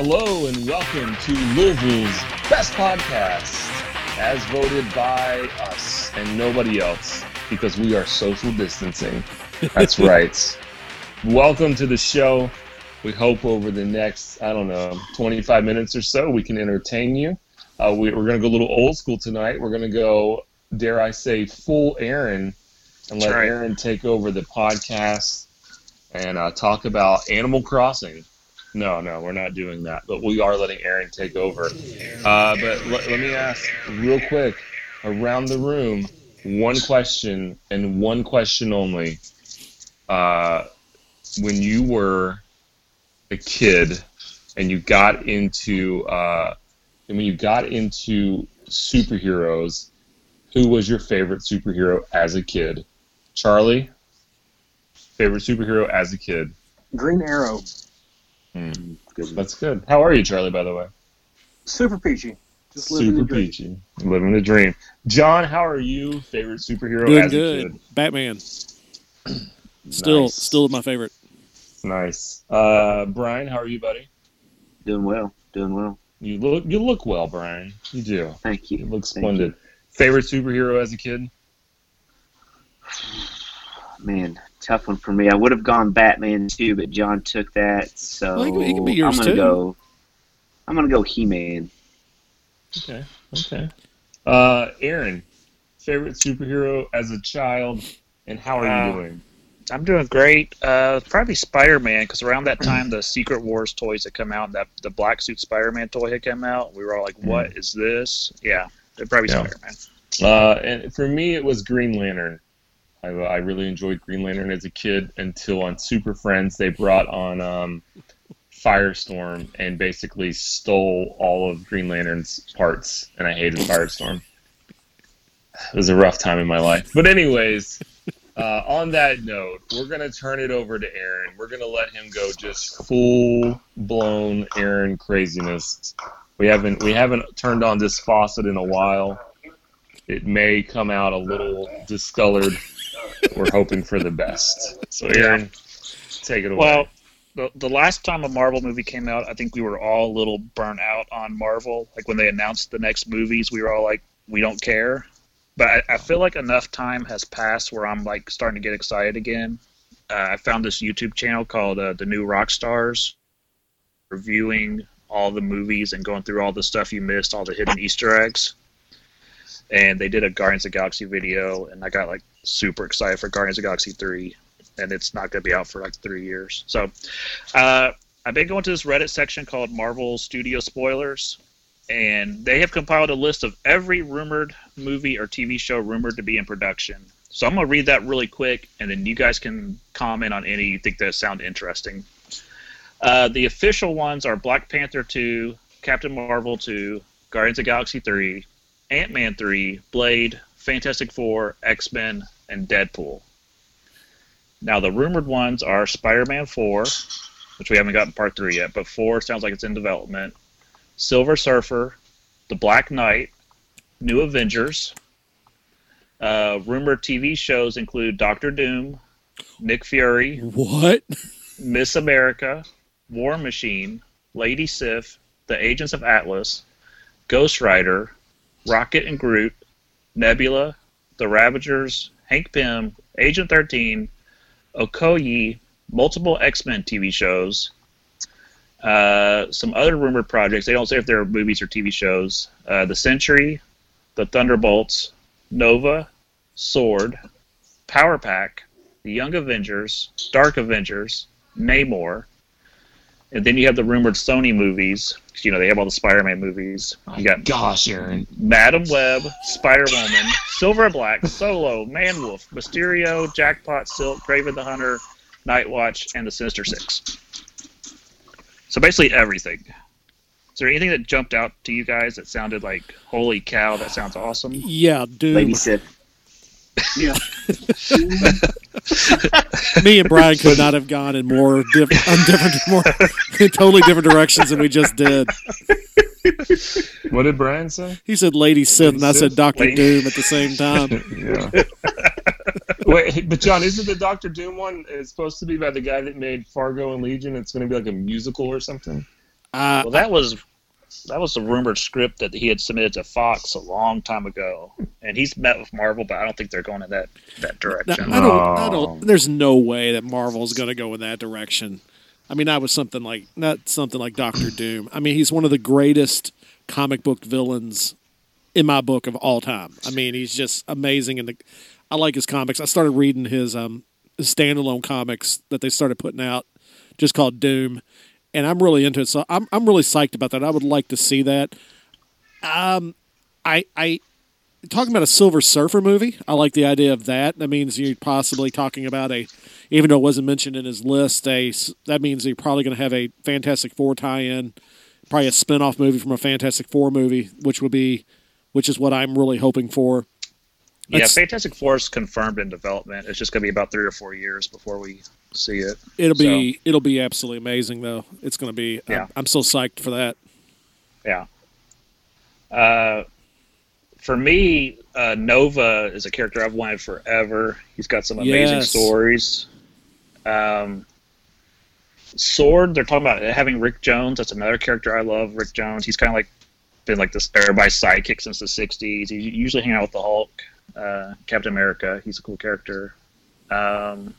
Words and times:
Hello 0.00 0.46
and 0.46 0.64
welcome 0.64 1.16
to 1.22 1.32
Louisville's 1.56 2.22
best 2.48 2.72
podcast, 2.74 3.52
as 4.16 4.40
voted 4.44 4.84
by 4.94 5.40
us 5.58 6.12
and 6.14 6.38
nobody 6.38 6.78
else, 6.78 7.24
because 7.50 7.76
we 7.76 7.96
are 7.96 8.06
social 8.06 8.52
distancing. 8.52 9.24
That's 9.74 9.98
right. 9.98 10.58
welcome 11.24 11.74
to 11.74 11.84
the 11.84 11.96
show. 11.96 12.48
We 13.02 13.10
hope 13.10 13.44
over 13.44 13.72
the 13.72 13.84
next, 13.84 14.40
I 14.40 14.52
don't 14.52 14.68
know, 14.68 14.96
25 15.16 15.64
minutes 15.64 15.96
or 15.96 16.02
so, 16.02 16.30
we 16.30 16.44
can 16.44 16.58
entertain 16.58 17.16
you. 17.16 17.36
Uh, 17.80 17.92
we, 17.98 18.12
we're 18.12 18.24
going 18.24 18.40
to 18.40 18.42
go 18.42 18.46
a 18.46 18.54
little 18.54 18.70
old 18.70 18.96
school 18.96 19.18
tonight. 19.18 19.60
We're 19.60 19.70
going 19.70 19.82
to 19.82 19.88
go, 19.88 20.46
dare 20.76 21.00
I 21.00 21.10
say, 21.10 21.44
full 21.44 21.96
Aaron 21.98 22.54
and 23.10 23.20
let 23.20 23.34
right. 23.34 23.48
Aaron 23.48 23.74
take 23.74 24.04
over 24.04 24.30
the 24.30 24.42
podcast 24.42 25.46
and 26.12 26.38
uh, 26.38 26.52
talk 26.52 26.84
about 26.84 27.28
Animal 27.28 27.62
Crossing. 27.62 28.24
No, 28.78 29.00
no, 29.00 29.20
we're 29.20 29.32
not 29.32 29.54
doing 29.54 29.82
that, 29.82 30.04
but 30.06 30.22
we 30.22 30.40
are 30.40 30.56
letting 30.56 30.80
Aaron 30.82 31.10
take 31.10 31.34
over. 31.34 31.64
Uh, 32.24 32.54
but 32.60 32.86
let, 32.86 33.10
let 33.10 33.18
me 33.18 33.34
ask 33.34 33.68
real 33.90 34.20
quick 34.28 34.54
around 35.02 35.46
the 35.46 35.58
room 35.58 36.06
one 36.44 36.78
question 36.78 37.58
and 37.72 38.00
one 38.00 38.22
question 38.22 38.72
only. 38.72 39.18
Uh, 40.08 40.66
when 41.40 41.56
you 41.60 41.82
were 41.82 42.38
a 43.32 43.36
kid 43.36 44.00
and 44.56 44.70
you 44.70 44.78
got 44.78 45.26
into 45.26 46.06
uh, 46.06 46.54
and 47.08 47.16
when 47.16 47.26
you 47.26 47.36
got 47.36 47.66
into 47.66 48.46
superheroes, 48.68 49.88
who 50.54 50.68
was 50.68 50.88
your 50.88 51.00
favorite 51.00 51.40
superhero 51.40 52.02
as 52.12 52.36
a 52.36 52.42
kid? 52.42 52.84
Charlie, 53.34 53.90
favorite 54.94 55.42
superhero 55.42 55.90
as 55.90 56.12
a 56.12 56.18
kid. 56.18 56.52
Green 56.94 57.22
Arrow. 57.22 57.60
Hmm. 58.54 58.94
That's 59.16 59.54
good. 59.54 59.82
How 59.88 60.02
are 60.02 60.12
you, 60.14 60.24
Charlie? 60.24 60.50
By 60.50 60.62
the 60.62 60.74
way, 60.74 60.86
Super 61.64 61.98
peachy. 61.98 62.36
Just 62.72 62.90
living 62.90 63.08
super 63.12 63.20
the 63.22 63.24
dream. 63.26 63.46
peachy, 63.46 63.76
living 64.04 64.32
the 64.32 64.40
dream. 64.40 64.74
John, 65.06 65.44
how 65.44 65.64
are 65.66 65.80
you? 65.80 66.20
Favorite 66.20 66.60
superhero 66.60 67.06
Doing 67.06 67.24
as 67.24 67.30
good. 67.30 67.66
a 67.66 67.70
kid? 67.70 67.80
Batman. 67.94 68.38
Still, 69.90 70.22
Nice. 70.24 70.34
still 70.34 70.68
my 70.68 70.82
favorite. 70.82 71.12
Nice. 71.82 72.42
Uh, 72.50 73.06
Brian, 73.06 73.46
how 73.48 73.56
are 73.56 73.66
you, 73.66 73.80
buddy? 73.80 74.06
Doing 74.84 75.02
well, 75.04 75.32
doing 75.54 75.72
well. 75.72 75.98
You 76.20 76.38
look 76.38 76.64
you 76.66 76.78
look 76.82 77.06
well, 77.06 77.26
Brian. 77.26 77.72
You 77.92 78.02
do. 78.02 78.34
Thank 78.42 78.70
you. 78.70 78.78
You 78.78 78.84
look 78.84 79.04
Thank 79.04 79.06
splendid. 79.06 79.54
Favorite 79.92 80.26
superhero 80.26 80.80
as 80.82 80.92
a 80.92 80.96
kid? 80.98 81.30
Man, 84.00 84.38
tough 84.68 84.86
one 84.86 84.96
for 84.98 85.12
me. 85.12 85.30
I 85.30 85.34
would 85.34 85.50
have 85.50 85.64
gone 85.64 85.90
Batman 85.92 86.46
too, 86.48 86.76
but 86.76 86.90
John 86.90 87.22
took 87.22 87.50
that, 87.54 87.98
so 87.98 88.36
Well, 88.36 88.44
he 88.44 88.52
can- 88.52 88.60
he 88.62 88.74
can 88.74 88.84
be 88.84 88.92
yours, 88.92 89.14
I'm 89.18 89.24
gonna 89.24 89.30
too. 89.32 89.36
go. 89.36 89.76
I'm 90.68 90.74
gonna 90.74 90.88
go 90.88 91.02
He-Man. 91.02 91.70
Okay. 92.76 93.02
Okay. 93.34 93.68
Uh, 94.26 94.68
Aaron, 94.82 95.22
favorite 95.78 96.14
superhero 96.14 96.84
as 96.92 97.10
a 97.10 97.20
child, 97.22 97.82
and 98.26 98.38
how 98.38 98.58
are 98.60 98.64
you 98.66 98.70
Uh, 98.70 98.92
doing? 98.92 99.20
I'm 99.70 99.84
doing 99.84 100.06
great. 100.06 100.54
Uh, 100.62 101.00
probably 101.08 101.34
Spider 101.34 101.78
Man 101.78 102.04
because 102.04 102.22
around 102.22 102.44
that 102.44 102.60
time 102.62 102.90
the 102.90 103.02
Secret 103.02 103.42
Wars 103.42 103.72
toys 103.72 104.04
had 104.04 104.12
come 104.14 104.32
out. 104.32 104.52
That 104.52 104.66
the 104.82 104.90
black 104.90 105.20
suit 105.22 105.40
Spider 105.40 105.72
Man 105.72 105.88
toy 105.88 106.10
had 106.10 106.22
come 106.22 106.44
out. 106.44 106.74
We 106.74 106.84
were 106.84 106.96
all 106.96 107.04
like, 107.04 107.18
"What 107.18 107.56
is 107.56 107.72
this?" 107.72 108.32
Yeah, 108.42 108.66
it'd 108.96 109.08
probably 109.10 109.28
Yeah. 109.30 109.40
Spider 109.46 109.56
Man. 109.62 109.74
Uh, 110.22 110.58
and 110.64 110.94
for 110.94 111.06
me, 111.08 111.34
it 111.34 111.44
was 111.44 111.62
Green 111.62 111.92
Lantern. 111.92 112.40
I, 113.02 113.08
I 113.08 113.36
really 113.36 113.68
enjoyed 113.68 114.00
Green 114.00 114.22
Lantern 114.22 114.50
as 114.50 114.64
a 114.64 114.70
kid 114.70 115.12
until 115.16 115.62
on 115.62 115.78
Super 115.78 116.14
Friends 116.14 116.56
they 116.56 116.68
brought 116.68 117.06
on 117.06 117.40
um, 117.40 117.82
Firestorm 118.52 119.48
and 119.58 119.78
basically 119.78 120.32
stole 120.32 121.16
all 121.18 121.50
of 121.50 121.64
Green 121.66 121.88
Lantern's 121.88 122.40
parts, 122.56 123.10
and 123.18 123.26
I 123.26 123.32
hated 123.32 123.60
Firestorm. 123.60 124.20
It 125.72 125.76
was 125.76 125.88
a 125.88 125.96
rough 125.96 126.18
time 126.18 126.38
in 126.38 126.46
my 126.46 126.58
life. 126.58 126.90
But 126.94 127.06
anyways, 127.06 127.80
uh, 128.36 128.62
on 128.66 128.90
that 128.92 129.24
note, 129.24 129.62
we're 129.72 129.86
gonna 129.86 130.10
turn 130.10 130.40
it 130.40 130.50
over 130.50 130.78
to 130.78 130.96
Aaron. 130.96 131.34
We're 131.36 131.48
gonna 131.48 131.66
let 131.66 131.90
him 131.90 132.10
go 132.10 132.30
just 132.36 132.86
full 132.86 133.60
blown 133.76 134.46
Aaron 134.56 134.96
craziness. 134.96 135.94
We 136.38 136.46
haven't 136.46 136.82
we 136.82 136.92
haven't 136.92 137.36
turned 137.36 137.64
on 137.64 137.78
this 137.78 137.98
faucet 137.98 138.46
in 138.46 138.56
a 138.56 138.62
while. 138.62 139.20
It 140.06 140.26
may 140.26 140.62
come 140.62 140.90
out 140.90 141.12
a 141.12 141.18
little 141.18 141.68
discolored. 141.86 142.56
We're 143.36 143.50
hoping 143.50 143.82
for 143.82 143.98
the 143.98 144.10
best. 144.10 144.84
So 144.92 145.06
Aaron, 145.08 145.50
take 146.22 146.44
it 146.44 146.52
away. 146.52 146.58
Well, 146.58 146.88
the, 147.34 147.50
the 147.54 147.68
last 147.68 148.04
time 148.04 148.24
a 148.24 148.28
Marvel 148.28 148.60
movie 148.60 148.82
came 148.82 149.08
out, 149.08 149.28
I 149.28 149.34
think 149.34 149.54
we 149.54 149.62
were 149.62 149.80
all 149.80 150.10
a 150.10 150.14
little 150.18 150.38
burnt 150.38 150.80
out 150.80 151.06
on 151.12 151.38
Marvel. 151.38 151.88
Like 151.94 152.08
when 152.08 152.16
they 152.16 152.28
announced 152.28 152.70
the 152.70 152.78
next 152.78 153.08
movies, 153.08 153.52
we 153.52 153.62
were 153.62 153.72
all 153.72 153.84
like, 153.84 154.02
"We 154.26 154.40
don't 154.40 154.60
care." 154.60 155.06
But 155.56 155.68
I, 155.68 155.94
I 155.94 155.98
feel 155.98 156.18
like 156.18 156.36
enough 156.36 156.70
time 156.70 157.04
has 157.06 157.24
passed 157.24 157.72
where 157.72 157.86
I'm 157.86 158.04
like 158.04 158.30
starting 158.30 158.60
to 158.60 158.66
get 158.66 158.74
excited 158.74 159.16
again. 159.16 159.58
Uh, 160.10 160.28
I 160.30 160.36
found 160.36 160.64
this 160.64 160.80
YouTube 160.80 161.14
channel 161.14 161.44
called 161.44 161.78
uh, 161.78 161.92
The 161.92 162.06
New 162.06 162.24
Rock 162.24 162.50
Stars, 162.50 163.16
reviewing 164.10 164.86
all 165.08 165.30
the 165.30 165.40
movies 165.40 165.92
and 165.92 166.04
going 166.04 166.22
through 166.22 166.42
all 166.42 166.52
the 166.52 166.62
stuff 166.62 166.92
you 166.92 167.00
missed, 167.00 167.34
all 167.34 167.44
the 167.44 167.54
hidden 167.54 167.78
Easter 167.78 168.20
eggs. 168.20 168.54
And 169.70 169.98
they 169.98 170.08
did 170.08 170.24
a 170.24 170.30
Guardians 170.30 170.64
of 170.64 170.72
Galaxy 170.72 171.04
video, 171.04 171.66
and 171.66 171.84
I 171.84 171.90
got 171.90 172.08
like 172.08 172.22
super 172.42 172.84
excited 172.84 173.20
for 173.20 173.28
Guardians 173.28 173.58
of 173.58 173.64
Galaxy 173.64 173.92
3 173.92 174.34
and 174.78 174.92
it's 174.92 175.12
not 175.14 175.30
going 175.30 175.42
to 175.42 175.48
be 175.48 175.54
out 175.54 175.66
for 175.66 175.82
like 175.82 175.94
three 175.96 176.24
years. 176.24 176.64
So, 176.66 176.90
uh, 177.54 177.92
I've 178.24 178.34
been 178.34 178.46
going 178.46 178.62
to 178.64 178.70
this 178.70 178.82
Reddit 178.82 179.10
section 179.10 179.46
called 179.46 179.70
Marvel 179.70 180.18
Studio 180.18 180.60
Spoilers, 180.60 181.38
and 181.88 182.44
they 182.44 182.60
have 182.60 182.70
compiled 182.70 183.10
a 183.10 183.14
list 183.14 183.42
of 183.42 183.56
every 183.64 184.02
rumored 184.02 184.54
movie 184.76 185.18
or 185.18 185.26
TV 185.26 185.58
show 185.58 185.78
rumored 185.78 186.16
to 186.16 186.22
be 186.22 186.36
in 186.36 186.44
production. 186.44 187.04
So 187.30 187.46
I'm 187.46 187.54
going 187.54 187.66
to 187.66 187.70
read 187.70 187.86
that 187.86 188.04
really 188.04 188.26
quick, 188.26 188.68
and 188.80 188.90
then 188.90 189.06
you 189.06 189.14
guys 189.14 189.38
can 189.38 189.78
comment 189.94 190.34
on 190.34 190.44
any 190.44 190.64
you 190.64 190.78
think 190.78 190.98
that 190.98 191.14
sound 191.14 191.40
interesting. 191.40 192.04
Uh, 193.00 193.28
the 193.28 193.46
official 193.46 193.94
ones 193.94 194.26
are 194.26 194.36
Black 194.36 194.68
Panther 194.68 195.02
2, 195.02 195.56
Captain 195.82 196.14
Marvel 196.14 196.56
2, 196.56 197.00
Guardians 197.30 197.58
of 197.58 197.64
Galaxy 197.64 198.00
3, 198.00 198.44
Ant 198.90 199.12
Man 199.12 199.34
3, 199.34 199.80
Blade, 199.90 200.40
Fantastic 200.56 201.12
Four, 201.12 201.56
X 201.62 201.92
Men, 201.92 202.24
and 202.48 202.68
Deadpool. 202.68 203.22
Now 204.60 204.80
the 204.80 204.90
rumored 204.92 205.26
ones 205.26 205.62
are 205.62 205.86
Spider-Man 205.86 206.46
4, 206.46 206.84
which 207.58 207.70
we 207.70 207.76
haven't 207.76 207.92
gotten 207.92 208.12
part 208.12 208.34
3 208.34 208.56
yet, 208.56 208.72
but 208.72 208.86
4 208.86 209.20
sounds 209.20 209.42
like 209.42 209.52
it's 209.52 209.64
in 209.64 209.74
development. 209.74 210.34
Silver 210.96 211.36
Surfer, 211.36 211.96
The 212.48 212.56
Black 212.56 212.90
Knight, 212.90 213.30
New 214.00 214.20
Avengers. 214.20 214.94
Uh, 216.20 216.58
rumored 216.66 217.02
TV 217.02 217.38
shows 217.38 217.76
include 217.76 218.16
Doctor 218.16 218.50
Doom, 218.50 218.98
Nick 219.60 219.84
Fury, 219.84 220.38
What? 220.38 221.04
Miss 221.60 221.94
America, 221.94 222.64
War 223.08 223.38
Machine, 223.38 224.02
Lady 224.34 224.66
Sif, 224.66 225.18
The 225.46 225.64
Agents 225.64 225.92
of 225.92 226.02
Atlas, 226.02 226.62
Ghost 227.28 227.60
Rider, 227.60 228.10
Rocket 228.68 229.06
and 229.06 229.18
Groot, 229.18 229.54
Nebula, 230.14 230.76
The 231.16 231.28
Ravagers, 231.28 232.10
Hank 232.26 232.52
Pym, 232.52 232.94
Agent 233.18 233.50
13, 233.50 234.08
Okoye, 234.74 235.58
multiple 235.90 236.38
X 236.40 236.66
Men 236.66 236.82
TV 236.82 237.12
shows, 237.12 237.70
uh, 238.82 239.50
some 239.50 239.74
other 239.74 239.96
rumored 239.96 240.28
projects. 240.28 240.66
They 240.66 240.72
don't 240.72 240.86
say 240.86 240.96
if 240.96 241.06
they're 241.06 241.24
movies 241.24 241.62
or 241.62 241.66
TV 241.66 241.92
shows. 241.92 242.48
Uh, 242.66 242.84
the 242.84 242.94
Sentry, 242.94 243.60
The 244.14 244.26
Thunderbolts, 244.26 245.12
Nova, 245.50 246.08
Sword, 246.54 247.18
Power 247.86 248.18
Pack, 248.18 248.64
The 249.02 249.12
Young 249.12 249.34
Avengers, 249.34 250.10
Dark 250.32 250.56
Avengers, 250.58 251.26
Namor, 251.58 252.24
and 253.32 253.44
then 253.44 253.56
you 253.56 253.66
have 253.66 253.76
the 253.76 253.84
rumored 253.84 254.14
Sony 254.14 254.54
movies. 254.54 255.16
You 255.42 255.52
know 255.52 255.58
they 255.58 255.68
have 255.68 255.78
all 255.78 255.84
the 255.84 255.90
Spider-Man 255.90 256.40
movies. 256.40 256.96
You 257.06 257.14
oh 257.14 257.22
got 257.22 257.44
gosh, 257.44 257.88
Aaron. 257.88 258.26
Madame 258.36 258.84
Web, 258.88 259.22
Spider 259.44 259.84
Woman, 259.90 260.32
Silver 260.48 260.84
and 260.84 260.92
Black, 260.92 261.24
Solo, 261.26 261.84
Man 261.84 262.20
Wolf, 262.20 262.48
Mysterio, 262.50 263.32
Jackpot, 263.34 263.88
Silk, 263.88 264.18
Kraven 264.20 264.54
the 264.54 264.64
Hunter, 264.64 264.98
Night 265.44 265.68
Watch, 265.68 266.08
and 266.14 266.26
the 266.26 266.30
Sinister 266.30 266.64
Six. 266.64 267.18
So 268.68 268.80
basically 268.80 269.12
everything. 269.12 269.64
Is 270.52 270.58
there 270.60 270.68
anything 270.68 270.90
that 270.90 271.06
jumped 271.06 271.34
out 271.34 271.52
to 271.64 271.72
you 271.72 271.84
guys 271.84 272.16
that 272.16 272.26
sounded 272.26 272.64
like, 272.64 272.92
holy 273.06 273.40
cow, 273.40 273.76
that 273.76 273.92
sounds 273.92 274.16
awesome? 274.16 274.52
Yeah, 274.54 275.06
dude. 275.18 275.36
Lady 275.36 275.54
Sif. 275.54 275.82
Yeah. 276.96 277.16
Me 279.84 279.98
and 280.00 280.08
Brian 280.08 280.36
could 280.36 280.58
not 280.58 280.74
have 280.74 280.88
gone 280.88 281.16
in 281.16 281.26
more 281.26 281.62
diff- 281.74 281.88
different, 282.26 282.54
more 282.68 282.82
totally 283.48 283.82
different 283.82 284.08
directions 284.08 284.50
than 284.50 284.58
we 284.60 284.68
just 284.68 284.96
did. 284.96 285.28
What 287.10 287.22
did 287.24 287.38
Brian 287.38 287.70
say? 287.70 287.98
He 288.04 288.16
said 288.16 288.34
Lady 288.34 288.64
Sif, 288.64 288.94
and 288.94 289.04
I 289.04 289.12
said 289.12 289.34
Doctor 289.36 289.64
Lady- 289.64 289.76
Doom 289.76 290.06
at 290.06 290.14
the 290.14 290.22
same 290.22 290.56
time. 290.56 290.90
yeah. 291.16 291.62
Wait, 292.86 293.28
but 293.28 293.40
John, 293.40 293.62
isn't 293.62 293.86
the 293.86 293.94
Doctor 293.94 294.28
Doom 294.28 294.56
one? 294.56 294.84
It's 294.88 295.10
supposed 295.10 295.38
to 295.40 295.46
be 295.46 295.56
by 295.56 295.70
the 295.70 295.80
guy 295.80 296.00
that 296.00 296.16
made 296.16 296.46
Fargo 296.48 296.94
and 296.94 297.02
Legion. 297.02 297.36
It's 297.36 297.52
going 297.52 297.62
to 297.62 297.68
be 297.68 297.74
like 297.74 297.86
a 297.92 297.96
musical 297.96 298.46
or 298.46 298.60
something. 298.60 299.06
Uh, 299.52 299.82
Well, 299.84 299.92
that 299.92 300.10
was 300.10 300.36
that 301.06 301.20
was 301.20 301.34
the 301.34 301.40
rumored 301.40 301.78
script 301.78 302.18
that 302.18 302.32
he 302.34 302.48
had 302.48 302.60
submitted 302.60 302.92
to 302.94 303.04
Fox 303.04 303.54
a 303.54 303.58
long 303.58 304.00
time 304.02 304.26
ago, 304.26 304.72
and 305.02 305.16
he's 305.16 305.36
met 305.36 305.58
with 305.58 305.72
Marvel, 305.72 306.04
but 306.04 306.16
I 306.18 306.24
don't 306.24 306.36
think 306.36 306.50
they're 306.50 306.62
going 306.62 306.82
in 306.82 306.90
that 306.90 307.08
that 307.40 307.60
direction. 307.60 308.12
I 308.12 308.20
don't. 308.20 308.30
I 308.40 308.66
Oh. 308.66 308.70
don't. 308.70 309.06
There's 309.06 309.28
no 309.28 309.56
way 309.56 309.92
that 309.92 310.04
Marvel's 310.04 310.52
going 310.52 310.68
to 310.68 310.74
go 310.74 310.94
in 310.94 311.00
that 311.00 311.18
direction. 311.18 311.80
I 312.30 312.34
mean, 312.34 312.46
that 312.46 312.60
was 312.62 312.72
something 312.72 313.02
like 313.02 313.24
not 313.36 313.68
something 313.68 314.00
like 314.00 314.14
Doctor 314.14 314.50
Doom. 314.56 314.88
I 314.92 315.00
mean, 315.00 315.14
he's 315.14 315.32
one 315.32 315.44
of 315.44 315.50
the 315.50 315.58
greatest 315.58 316.32
comic 316.66 317.02
book 317.02 317.24
villains 317.24 317.94
in 318.54 318.66
my 318.66 318.80
book 318.80 319.06
of 319.06 319.14
all 319.16 319.40
time. 319.40 319.74
I 319.86 319.90
mean, 319.90 320.14
he's 320.14 320.34
just 320.34 320.64
amazing, 320.68 321.18
and 321.18 321.28
the, 321.28 321.36
I 321.90 321.96
like 321.96 322.14
his 322.14 322.26
comics. 322.26 322.60
I 322.60 322.64
started 322.64 322.90
reading 322.92 323.26
his 323.26 323.54
um 323.56 323.84
his 324.16 324.34
standalone 324.34 324.82
comics 324.82 325.42
that 325.50 325.60
they 325.60 325.70
started 325.70 325.98
putting 325.98 326.20
out, 326.20 326.44
just 326.98 327.14
called 327.14 327.38
Doom, 327.40 327.80
and 328.34 328.46
I'm 328.46 328.62
really 328.62 328.84
into 328.84 329.00
it. 329.00 329.08
So 329.08 329.24
I'm 329.28 329.46
I'm 329.52 329.66
really 329.66 329.82
psyched 329.82 330.14
about 330.14 330.30
that. 330.32 330.44
I 330.44 330.50
would 330.50 330.62
like 330.62 330.88
to 330.88 330.96
see 330.96 331.22
that. 331.22 331.54
Um, 332.42 332.94
I 333.44 333.64
I 333.76 334.00
talking 334.68 334.90
about 334.90 335.02
a 335.02 335.06
Silver 335.06 335.40
Surfer 335.40 335.80
movie. 335.80 336.18
I 336.26 336.34
like 336.34 336.52
the 336.52 336.64
idea 336.64 336.92
of 336.92 337.06
that. 337.06 337.38
That 337.38 337.48
means 337.48 337.78
you're 337.78 337.96
possibly 337.96 338.50
talking 338.50 338.86
about 338.86 339.10
a, 339.12 339.26
even 339.70 339.88
though 339.90 339.96
it 339.96 340.02
wasn't 340.02 340.26
mentioned 340.26 340.56
in 340.56 340.64
his 340.64 340.84
list, 340.84 341.26
a 341.28 341.52
that 341.86 342.02
means 342.02 342.26
you're 342.26 342.36
probably 342.36 342.64
going 342.64 342.76
to 342.76 342.82
have 342.82 342.92
a 342.92 343.08
Fantastic 343.24 343.74
Four 343.74 343.94
tie-in, 343.94 344.54
probably 345.08 345.28
a 345.28 345.32
spin-off 345.32 345.78
movie 345.78 345.98
from 345.98 346.12
a 346.12 346.18
Fantastic 346.18 346.68
Four 346.68 346.90
movie, 346.90 347.30
which 347.42 347.62
would 347.62 347.72
be, 347.72 348.04
which 348.52 348.68
is 348.68 348.78
what 348.78 348.92
I'm 348.92 349.16
really 349.16 349.38
hoping 349.38 349.68
for. 349.68 350.06
yeah, 350.88 351.06
Fantastic 351.06 351.54
Four 351.54 351.76
is 351.76 351.88
confirmed 351.88 352.38
in 352.38 352.48
development. 352.48 353.06
It's 353.06 353.18
just 353.18 353.32
going 353.32 353.42
to 353.42 353.46
be 353.46 353.50
about 353.50 353.70
three 353.70 353.84
or 353.84 353.92
four 353.92 354.14
years 354.14 354.46
before 354.46 354.78
we 354.78 355.02
see 355.34 355.58
it. 355.58 355.76
It'll 355.96 356.16
be 356.16 356.60
it'll 356.64 356.80
be 356.80 357.00
absolutely 357.00 357.38
amazing 357.38 357.80
though. 357.82 358.04
It's 358.22 358.36
going 358.36 358.48
to 358.48 358.56
be. 358.56 358.80
Yeah. 358.88 359.02
I'm, 359.04 359.08
I'm 359.16 359.26
so 359.26 359.40
psyched 359.40 359.80
for 359.80 359.90
that. 359.90 360.16
Yeah. 361.04 361.26
Uh, 362.50 363.04
for 363.98 364.16
me, 364.16 364.78
uh, 364.94 365.14
Nova 365.18 365.90
is 365.92 366.06
a 366.06 366.10
character 366.10 366.42
I've 366.44 366.54
wanted 366.54 366.80
forever. 366.80 367.58
He's 367.76 367.86
got 367.86 368.06
some 368.06 368.18
amazing 368.18 368.58
Yes. 368.58 368.70
stories. 368.70 369.46
Um, 370.24 370.86
Sword, 372.16 372.74
they're 372.74 372.84
talking 372.84 373.06
about 373.06 373.22
having 373.22 373.60
Rick 373.60 373.82
Jones. 373.82 374.16
That's 374.18 374.32
another 374.32 374.56
character 374.58 374.96
I 374.96 375.02
love. 375.02 375.34
Rick 375.34 375.52
Jones. 375.52 375.84
He's 375.84 375.96
kind 375.96 376.08
of 376.10 376.14
like 376.14 376.28
been 376.86 376.98
like 376.98 377.12
this 377.12 377.30
everybody's 377.34 377.78
sidekick 377.78 378.20
since 378.22 378.38
the 378.38 378.46
'60s. 378.46 379.10
He 379.10 379.16
usually 379.16 379.62
hang 379.62 379.72
out 379.72 379.82
with 379.82 379.92
the 379.92 380.00
Hulk, 380.00 380.30
uh, 380.74 381.14
Captain 381.26 381.52
America. 381.52 382.00
He's 382.04 382.18
a 382.18 382.22
cool 382.22 382.38
character. 382.38 382.94
Um, 383.50 384.14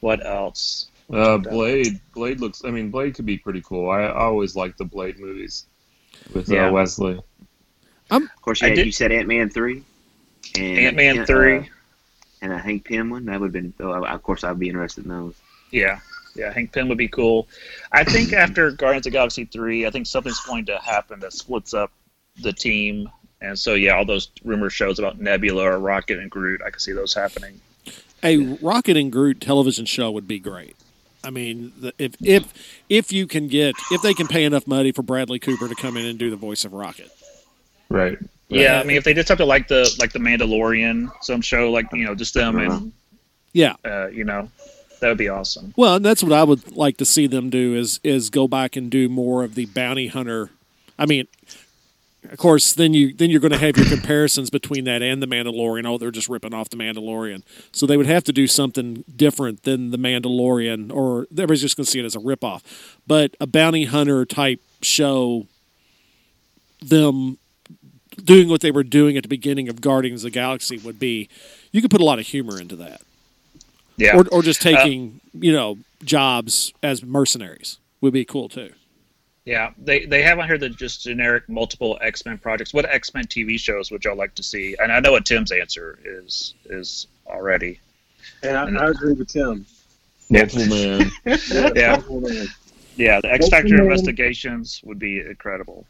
what 0.00 0.24
else? 0.24 0.88
Uh, 1.12 1.38
Blade. 1.38 2.00
Blade 2.14 2.40
looks. 2.40 2.62
I 2.64 2.70
mean, 2.70 2.90
Blade 2.90 3.14
could 3.14 3.26
be 3.26 3.38
pretty 3.38 3.62
cool. 3.62 3.88
I, 3.90 4.02
I 4.02 4.24
always 4.24 4.54
like 4.54 4.76
the 4.76 4.84
Blade 4.84 5.18
movies 5.18 5.66
with 6.34 6.48
Yeah. 6.48 6.68
uh, 6.68 6.72
Wesley. 6.72 7.20
Of 8.10 8.22
course, 8.42 8.62
you, 8.62 8.68
had, 8.68 8.78
you 8.78 8.92
said 8.92 9.12
Ant 9.12 9.28
Man 9.28 9.50
three, 9.50 9.82
Ant 10.58 10.96
Man 10.96 11.18
uh, 11.20 11.26
three. 11.26 11.68
and 12.40 12.52
a 12.52 12.58
Hank 12.58 12.84
Pym 12.84 13.10
one. 13.10 13.26
That 13.26 13.38
would 13.40 13.46
have 13.48 13.52
been. 13.52 13.74
Oh, 13.80 14.04
of 14.04 14.22
course, 14.22 14.44
I'd 14.44 14.58
be 14.58 14.68
interested 14.68 15.04
in 15.04 15.10
those. 15.10 15.34
Yeah, 15.70 16.00
yeah, 16.34 16.50
Hank 16.52 16.72
Pym 16.72 16.88
would 16.88 16.96
be 16.98 17.08
cool. 17.08 17.48
I 17.92 18.04
think 18.04 18.32
after 18.32 18.70
Guardians 18.70 19.06
of 19.06 19.12
the 19.12 19.16
Galaxy 19.18 19.44
three, 19.44 19.86
I 19.86 19.90
think 19.90 20.06
something's 20.06 20.40
going 20.40 20.64
to 20.66 20.78
happen 20.78 21.20
that 21.20 21.34
splits 21.34 21.74
up 21.74 21.90
the 22.40 22.52
team, 22.52 23.10
and 23.42 23.58
so 23.58 23.74
yeah, 23.74 23.92
all 23.96 24.06
those 24.06 24.30
rumor 24.44 24.70
shows 24.70 24.98
about 24.98 25.20
Nebula 25.20 25.64
or 25.64 25.78
Rocket 25.78 26.18
and 26.18 26.30
Groot, 26.30 26.62
I 26.64 26.70
can 26.70 26.80
see 26.80 26.92
those 26.92 27.12
happening. 27.12 27.60
A 28.22 28.36
Rocket 28.60 28.96
and 28.96 29.12
Groot 29.12 29.40
television 29.40 29.84
show 29.86 30.10
would 30.10 30.26
be 30.28 30.38
great. 30.38 30.76
I 31.24 31.30
mean, 31.30 31.72
if 31.98 32.14
if 32.22 32.52
if 32.88 33.12
you 33.12 33.26
can 33.26 33.48
get 33.48 33.74
if 33.90 34.02
they 34.02 34.14
can 34.14 34.26
pay 34.28 34.44
enough 34.44 34.66
money 34.66 34.92
for 34.92 35.02
Bradley 35.02 35.38
Cooper 35.38 35.68
to 35.68 35.74
come 35.74 35.96
in 35.96 36.06
and 36.06 36.18
do 36.18 36.30
the 36.30 36.36
voice 36.36 36.64
of 36.64 36.72
Rocket. 36.72 37.10
Right. 37.88 38.18
Yeah, 38.48 38.80
I 38.80 38.84
mean, 38.84 38.96
if 38.96 39.04
they 39.04 39.12
did 39.12 39.26
something 39.26 39.46
like 39.46 39.68
the 39.68 39.94
like 39.98 40.12
the 40.12 40.18
Mandalorian, 40.20 41.10
some 41.22 41.40
show 41.42 41.70
like 41.70 41.86
you 41.92 42.04
know 42.06 42.14
just 42.14 42.34
them 42.34 42.58
and 42.58 42.92
Yeah. 43.52 43.74
uh, 43.84 44.06
you 44.08 44.24
know, 44.24 44.48
that 45.00 45.08
would 45.08 45.18
be 45.18 45.28
awesome. 45.28 45.74
Well, 45.76 45.96
and 45.96 46.04
that's 46.04 46.22
what 46.22 46.32
I 46.32 46.44
would 46.44 46.74
like 46.76 46.96
to 46.98 47.04
see 47.04 47.26
them 47.26 47.50
do 47.50 47.74
is 47.74 48.00
is 48.02 48.30
go 48.30 48.48
back 48.48 48.74
and 48.76 48.90
do 48.90 49.08
more 49.08 49.44
of 49.44 49.54
the 49.54 49.66
bounty 49.66 50.06
hunter. 50.06 50.50
I 50.98 51.04
mean, 51.06 51.26
of 52.24 52.36
course, 52.36 52.72
then 52.72 52.94
you 52.94 53.14
then 53.14 53.30
you're 53.30 53.40
going 53.40 53.52
to 53.52 53.58
have 53.58 53.76
your 53.76 53.86
comparisons 53.86 54.50
between 54.50 54.84
that 54.84 55.02
and 55.02 55.22
the 55.22 55.26
Mandalorian. 55.26 55.86
Oh, 55.86 55.98
they're 55.98 56.10
just 56.10 56.28
ripping 56.28 56.52
off 56.52 56.68
the 56.68 56.76
Mandalorian. 56.76 57.42
So 57.72 57.86
they 57.86 57.96
would 57.96 58.06
have 58.06 58.24
to 58.24 58.32
do 58.32 58.46
something 58.46 59.04
different 59.14 59.62
than 59.62 59.90
the 59.90 59.98
Mandalorian, 59.98 60.92
or 60.92 61.26
everybody's 61.32 61.62
just 61.62 61.76
going 61.76 61.84
to 61.84 61.90
see 61.90 62.00
it 62.00 62.04
as 62.04 62.16
a 62.16 62.18
ripoff. 62.18 62.62
But 63.06 63.36
a 63.40 63.46
bounty 63.46 63.84
hunter 63.84 64.24
type 64.24 64.60
show, 64.82 65.46
them 66.80 67.38
doing 68.22 68.48
what 68.48 68.62
they 68.62 68.72
were 68.72 68.82
doing 68.82 69.16
at 69.16 69.22
the 69.22 69.28
beginning 69.28 69.68
of 69.68 69.80
Guardians 69.80 70.24
of 70.24 70.32
the 70.32 70.34
Galaxy 70.34 70.76
would 70.78 70.98
be. 70.98 71.28
You 71.70 71.80
could 71.80 71.90
put 71.90 72.00
a 72.00 72.04
lot 72.04 72.18
of 72.18 72.26
humor 72.26 72.60
into 72.60 72.74
that 72.76 73.00
Yeah, 73.96 74.16
or, 74.16 74.24
or 74.32 74.42
just 74.42 74.60
uh, 74.66 74.70
taking 74.70 75.20
you 75.32 75.52
know 75.52 75.78
jobs 76.02 76.72
as 76.82 77.04
mercenaries 77.04 77.78
would 78.00 78.12
be 78.12 78.24
cool 78.24 78.48
too. 78.48 78.72
Yeah. 79.48 79.70
They 79.78 80.04
they 80.04 80.22
have 80.22 80.38
on 80.38 80.46
here 80.46 80.58
the 80.58 80.68
just 80.68 81.02
generic 81.04 81.48
multiple 81.48 81.98
X 82.02 82.26
Men 82.26 82.36
projects. 82.36 82.74
What 82.74 82.84
X 82.84 83.14
Men 83.14 83.24
TV 83.26 83.58
shows 83.58 83.90
would 83.90 84.04
y'all 84.04 84.14
like 84.14 84.34
to 84.34 84.42
see? 84.42 84.76
And 84.78 84.92
I 84.92 85.00
know 85.00 85.12
what 85.12 85.24
Tim's 85.24 85.50
answer 85.52 85.98
is 86.04 86.52
is 86.66 87.06
already. 87.26 87.80
And 88.42 88.78
I, 88.78 88.84
I 88.84 88.90
agree 88.90 89.14
with 89.14 89.28
Tim. 89.28 89.64
Multiple 90.28 90.66
man. 90.66 91.10
Yeah. 91.74 92.02
Yeah, 92.96 93.20
the 93.22 93.32
X 93.32 93.48
Factor 93.48 93.80
investigations 93.80 94.82
would 94.84 94.98
be 94.98 95.20
incredible. 95.20 95.86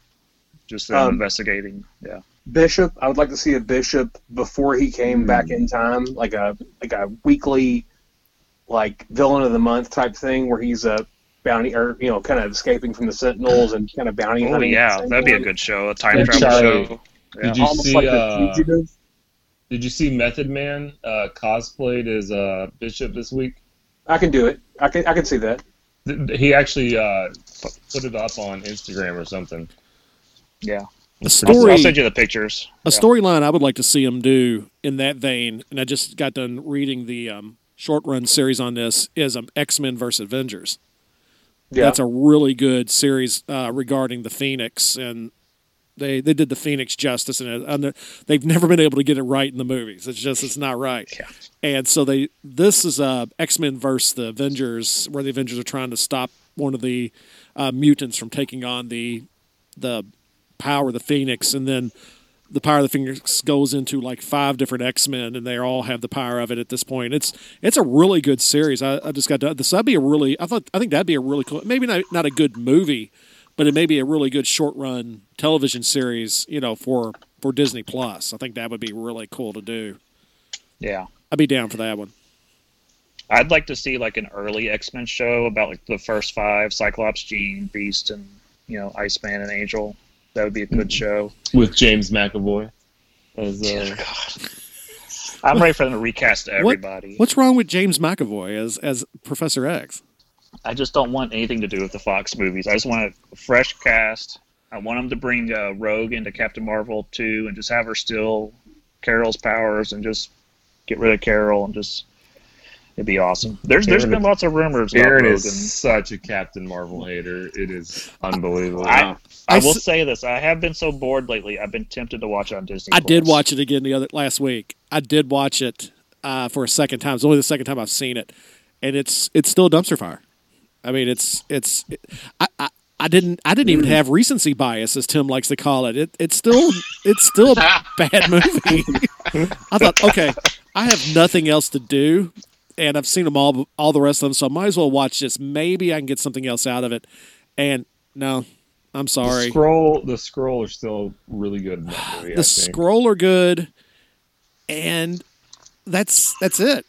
Just 0.67 0.87
them 0.87 0.97
Um, 0.97 1.13
investigating. 1.15 1.83
Yeah. 2.01 2.21
Bishop. 2.49 2.93
I 3.01 3.09
would 3.09 3.17
like 3.17 3.29
to 3.29 3.37
see 3.37 3.55
a 3.55 3.59
bishop 3.59 4.17
before 4.33 4.75
he 4.75 4.89
came 4.89 5.25
back 5.25 5.49
in 5.49 5.67
time, 5.67 6.05
like 6.05 6.33
a 6.33 6.55
like 6.81 6.93
a 6.93 7.11
weekly, 7.25 7.85
like 8.69 9.05
villain 9.09 9.43
of 9.43 9.51
the 9.51 9.59
month 9.59 9.89
type 9.89 10.15
thing, 10.15 10.47
where 10.49 10.61
he's 10.61 10.85
a 10.85 11.05
bounty 11.43 11.75
or 11.75 11.97
you 11.99 12.07
know 12.09 12.19
kind 12.21 12.39
of 12.39 12.51
escaping 12.51 12.93
from 12.93 13.05
the 13.05 13.11
Sentinels 13.13 13.73
and 13.73 13.89
kind 13.95 14.07
of 14.09 14.15
bounty 14.15 14.45
Oh 14.45 14.51
hunting. 14.51 14.73
at 14.75 15.01
yeah, 15.01 15.05
that'd 15.07 15.25
be 15.25 15.33
a 15.33 15.39
good 15.39 15.59
show. 15.59 15.89
A 15.89 15.95
time 15.95 16.17
Hey, 16.17 16.23
travel 16.25 16.39
Charlie, 16.41 16.85
show. 16.87 17.01
Yeah. 17.37 17.41
Did 17.43 17.57
you 17.57 17.63
Almost 17.65 17.83
see? 17.87 17.93
like 17.93 18.07
Uh, 18.07 18.53
did 19.69 19.83
you 19.83 19.89
see 19.89 20.15
Method 20.15 20.49
Man 20.49 20.93
uh, 21.03 21.27
cosplayed 21.35 22.07
as 22.07 22.31
uh, 22.31 22.67
Bishop 22.79 23.13
this 23.13 23.31
week? 23.31 23.55
I 24.07 24.17
can 24.17 24.31
do 24.31 24.47
it. 24.47 24.59
I 24.79 24.89
can 24.89 25.05
I 25.05 25.13
can 25.13 25.25
see 25.25 25.37
that. 25.37 25.61
He 26.39 26.53
actually 26.55 26.97
uh, 26.97 27.29
put 27.91 28.03
it 28.03 28.15
up 28.15 28.37
on 28.39 28.61
Instagram 28.63 29.15
or 29.19 29.25
something. 29.25 29.69
Yeah. 30.61 30.79
A 31.21 31.25
I'll, 31.25 31.29
story, 31.29 31.71
I'll 31.73 31.77
send 31.77 31.97
you 31.97 32.03
the 32.03 32.11
pictures. 32.11 32.67
a 32.85 32.89
Yeah. 32.91 32.97
storyline 32.99 33.43
I 33.43 33.49
would 33.49 33.61
like 33.61 33.75
to 33.75 33.83
see 33.83 34.03
him 34.05 34.21
do 34.21 34.71
in 34.81 34.97
that 34.97 35.17
vein, 35.17 35.63
and 35.69 35.79
I 35.79 35.83
just 35.83 36.15
got 36.17 36.33
done 36.33 36.65
reading 36.65 37.05
the 37.05 37.29
um, 37.29 37.57
short 37.75 38.03
run 38.07 38.25
series 38.25 38.59
on 38.59 38.73
this 38.73 39.09
is 39.15 39.35
um, 39.37 39.49
X 39.55 39.79
Men 39.79 39.97
versus 39.97 40.21
Avengers. 40.21 40.79
Yeah. 41.71 41.85
That's 41.85 41.99
a 41.99 42.05
really 42.05 42.53
good 42.53 42.89
series 42.89 43.43
uh, 43.47 43.71
regarding 43.73 44.23
the 44.23 44.29
Phoenix, 44.29 44.95
and 44.95 45.31
they 45.97 46.19
they 46.19 46.33
did 46.33 46.49
the 46.49 46.55
Phoenix 46.55 46.95
justice, 46.95 47.39
and, 47.39 47.63
and 47.63 47.93
they've 48.25 48.45
never 48.45 48.67
been 48.67 48.79
able 48.79 48.97
to 48.97 49.03
get 49.03 49.17
it 49.17 49.23
right 49.23 49.51
in 49.51 49.57
the 49.57 49.63
movies. 49.63 50.07
It's 50.07 50.19
just 50.19 50.43
it's 50.43 50.57
not 50.57 50.79
right. 50.79 51.07
Yeah. 51.19 51.27
And 51.61 51.87
so 51.87 52.03
they 52.05 52.29
this 52.43 52.85
is 52.85 52.99
uh, 52.99 53.27
X 53.37 53.59
Men 53.59 53.77
versus 53.77 54.13
the 54.13 54.27
Avengers, 54.27 55.07
where 55.11 55.23
the 55.23 55.29
Avengers 55.29 55.59
are 55.59 55.63
trying 55.63 55.91
to 55.91 55.97
stop 55.97 56.31
one 56.55 56.73
of 56.73 56.81
the 56.81 57.11
uh, 57.55 57.71
mutants 57.71 58.17
from 58.17 58.29
taking 58.29 58.63
on 58.63 58.89
the 58.89 59.23
the 59.77 60.03
power 60.57 60.87
of 60.87 60.93
the 60.93 60.99
Phoenix, 60.99 61.53
and 61.53 61.67
then 61.67 61.91
the 62.51 62.61
power 62.61 62.77
of 62.77 62.83
the 62.83 62.89
Phoenix 62.89 63.41
goes 63.41 63.73
into 63.73 64.01
like 64.01 64.21
five 64.21 64.57
different 64.57 64.83
X 64.83 65.07
Men, 65.07 65.35
and 65.35 65.45
they 65.45 65.57
all 65.57 65.83
have 65.83 66.01
the 66.01 66.07
power 66.07 66.39
of 66.39 66.51
it 66.51 66.57
at 66.57 66.69
this 66.69 66.83
point. 66.83 67.13
It's 67.13 67.33
it's 67.61 67.77
a 67.77 67.83
really 67.83 68.21
good 68.21 68.41
series. 68.41 68.81
I, 68.81 68.99
I 69.03 69.11
just 69.11 69.29
got 69.29 69.39
done. 69.39 69.57
This 69.57 69.69
that'd 69.69 69.85
be 69.85 69.95
a 69.95 69.99
really 69.99 70.39
I 70.39 70.45
thought 70.45 70.69
I 70.73 70.79
think 70.79 70.91
that'd 70.91 71.07
be 71.07 71.15
a 71.15 71.19
really 71.19 71.43
cool. 71.43 71.61
Maybe 71.65 71.85
not 71.87 72.03
not 72.11 72.25
a 72.25 72.31
good 72.31 72.57
movie, 72.57 73.11
but 73.55 73.67
it 73.67 73.73
may 73.73 73.85
be 73.85 73.99
a 73.99 74.05
really 74.05 74.29
good 74.29 74.47
short 74.47 74.75
run 74.75 75.21
television 75.37 75.83
series. 75.83 76.45
You 76.49 76.59
know, 76.59 76.75
for 76.75 77.13
for 77.41 77.51
Disney 77.51 77.83
Plus. 77.83 78.33
I 78.33 78.37
think 78.37 78.55
that 78.55 78.69
would 78.69 78.81
be 78.81 78.93
really 78.93 79.27
cool 79.27 79.53
to 79.53 79.61
do. 79.61 79.97
Yeah. 80.79 81.07
I'd 81.31 81.37
be 81.37 81.47
down 81.47 81.69
for 81.69 81.77
that 81.77 81.97
one. 81.97 82.11
I'd 83.29 83.51
like 83.51 83.67
to 83.67 83.75
see 83.75 83.97
like 83.97 84.17
an 84.17 84.27
early 84.33 84.69
X 84.69 84.93
Men 84.93 85.05
show 85.05 85.45
about 85.45 85.69
like 85.69 85.85
the 85.85 85.99
first 85.99 86.33
five: 86.33 86.73
Cyclops, 86.73 87.21
Jean, 87.21 87.67
Beast, 87.67 88.09
and 88.09 88.27
you 88.67 88.79
know 88.79 88.91
Iceman 88.95 89.41
and 89.41 89.51
Angel. 89.51 89.95
That 90.33 90.43
would 90.43 90.53
be 90.53 90.61
a 90.61 90.67
good 90.67 90.91
show. 90.91 91.31
with 91.53 91.75
James 91.75 92.11
McAvoy. 92.11 92.71
As, 93.37 93.61
uh, 93.61 93.95
God. 93.97 94.49
I'm 95.43 95.61
ready 95.61 95.73
for 95.73 95.83
them 95.83 95.93
to 95.93 95.99
recast 95.99 96.49
everybody. 96.49 97.15
What's 97.17 97.37
wrong 97.37 97.55
with 97.55 97.67
James 97.67 97.99
McAvoy 97.99 98.57
as 98.57 98.77
as 98.79 99.05
Professor 99.23 99.65
X? 99.65 100.03
I 100.65 100.73
just 100.73 100.93
don't 100.93 101.11
want 101.11 101.33
anything 101.33 101.61
to 101.61 101.67
do 101.67 101.81
with 101.81 101.91
the 101.91 101.99
Fox 101.99 102.37
movies. 102.37 102.67
I 102.67 102.73
just 102.73 102.85
want 102.85 103.13
a 103.31 103.35
fresh 103.35 103.73
cast. 103.77 104.39
I 104.71 104.79
want 104.79 104.99
them 104.99 105.09
to 105.09 105.15
bring 105.15 105.53
uh, 105.53 105.71
Rogue 105.71 106.13
into 106.13 106.31
Captain 106.31 106.65
Marvel 106.65 107.07
too, 107.11 107.45
and 107.47 107.55
just 107.55 107.69
have 107.69 107.85
her 107.85 107.95
steal 107.95 108.53
Carol's 109.01 109.37
powers 109.37 109.93
and 109.93 110.03
just 110.03 110.31
get 110.85 110.99
rid 110.99 111.13
of 111.13 111.21
Carol 111.21 111.65
and 111.65 111.73
just 111.73 112.05
it'd 112.99 113.05
be 113.07 113.17
awesome. 113.17 113.57
There's 113.63 113.85
there's 113.85 114.03
Aaron- 114.03 114.11
been 114.17 114.23
lots 114.23 114.43
of 114.43 114.53
rumors. 114.53 114.93
about 114.93 115.05
Aaron 115.05 115.23
Logan. 115.23 115.35
is 115.35 115.73
such 115.73 116.11
a 116.11 116.17
Captain 116.17 116.67
Marvel 116.67 117.03
hater. 117.05 117.47
It 117.55 117.71
is 117.71 118.11
unbelievable. 118.21 118.85
I, 118.85 119.01
I, 119.01 119.15
I 119.47 119.59
will 119.59 119.69
s- 119.71 119.83
say 119.83 120.03
this: 120.03 120.23
I 120.23 120.39
have 120.39 120.59
been 120.59 120.73
so 120.73 120.91
bored 120.91 121.29
lately. 121.29 121.59
I've 121.59 121.71
been 121.71 121.85
tempted 121.85 122.21
to 122.21 122.27
watch 122.27 122.51
it 122.51 122.55
on 122.55 122.65
Disney. 122.65 122.91
I 122.93 122.99
did 122.99 123.25
watch 123.25 123.51
it 123.51 123.59
again 123.59 123.83
the 123.83 123.93
other 123.93 124.07
last 124.13 124.39
week. 124.39 124.75
I 124.91 124.99
did 124.99 125.31
watch 125.31 125.61
it 125.61 125.91
uh, 126.23 126.49
for 126.49 126.63
a 126.63 126.67
second 126.69 126.99
time. 126.99 127.15
It's 127.15 127.23
only 127.25 127.37
the 127.37 127.43
second 127.43 127.65
time 127.65 127.79
I've 127.79 127.89
seen 127.89 128.17
it, 128.17 128.31
and 128.81 128.95
it's 128.95 129.29
it's 129.33 129.49
still 129.49 129.67
a 129.67 129.69
dumpster 129.69 129.97
fire. 129.97 130.21
I 130.83 130.91
mean, 130.91 131.07
it's 131.07 131.43
it's 131.49 131.85
I, 132.39 132.47
I 132.59 132.69
I 132.99 133.07
didn't 133.07 133.39
I 133.45 133.53
didn't 133.55 133.69
even 133.69 133.85
Mm. 133.85 133.89
have 133.89 134.09
recency 134.09 134.53
bias, 134.53 134.97
as 134.97 135.07
Tim 135.07 135.27
likes 135.27 135.47
to 135.47 135.55
call 135.55 135.85
it. 135.85 135.95
It 135.95 136.15
it's 136.19 136.35
still 136.35 136.71
it's 137.05 137.25
still 137.25 137.53
a 137.53 137.55
bad 137.97 138.29
movie. 138.29 138.83
I 139.71 139.77
thought, 139.77 140.03
okay, 140.03 140.33
I 140.75 140.85
have 140.85 141.15
nothing 141.15 141.47
else 141.47 141.69
to 141.69 141.79
do, 141.79 142.31
and 142.79 142.97
I've 142.97 143.07
seen 143.07 143.25
them 143.25 143.37
all 143.37 143.67
all 143.77 143.91
the 143.93 144.01
rest 144.01 144.23
of 144.23 144.27
them, 144.27 144.33
so 144.33 144.45
I 144.47 144.49
might 144.49 144.67
as 144.67 144.77
well 144.77 144.89
watch 144.89 145.19
this. 145.19 145.37
Maybe 145.39 145.93
I 145.93 145.97
can 145.99 146.05
get 146.05 146.19
something 146.19 146.47
else 146.47 146.65
out 146.65 146.83
of 146.83 146.91
it. 146.91 147.05
And 147.57 147.85
no, 148.15 148.45
I'm 148.93 149.05
The 149.05 149.09
sorry. 149.11 149.51
Skrull, 149.51 150.05
the 150.05 150.13
Skrull 150.13 150.65
are 150.65 150.69
still 150.69 151.13
really 151.27 151.59
good 151.59 151.79
in 151.79 151.85
that 151.85 152.15
movie. 152.21 152.33
I 152.33 152.35
the 152.37 152.43
think. 152.43 152.75
Skrull 152.75 153.05
are 153.05 153.15
good, 153.15 153.67
and 154.67 155.23
that's 155.85 156.35
that's 156.39 156.59
it. 156.59 156.85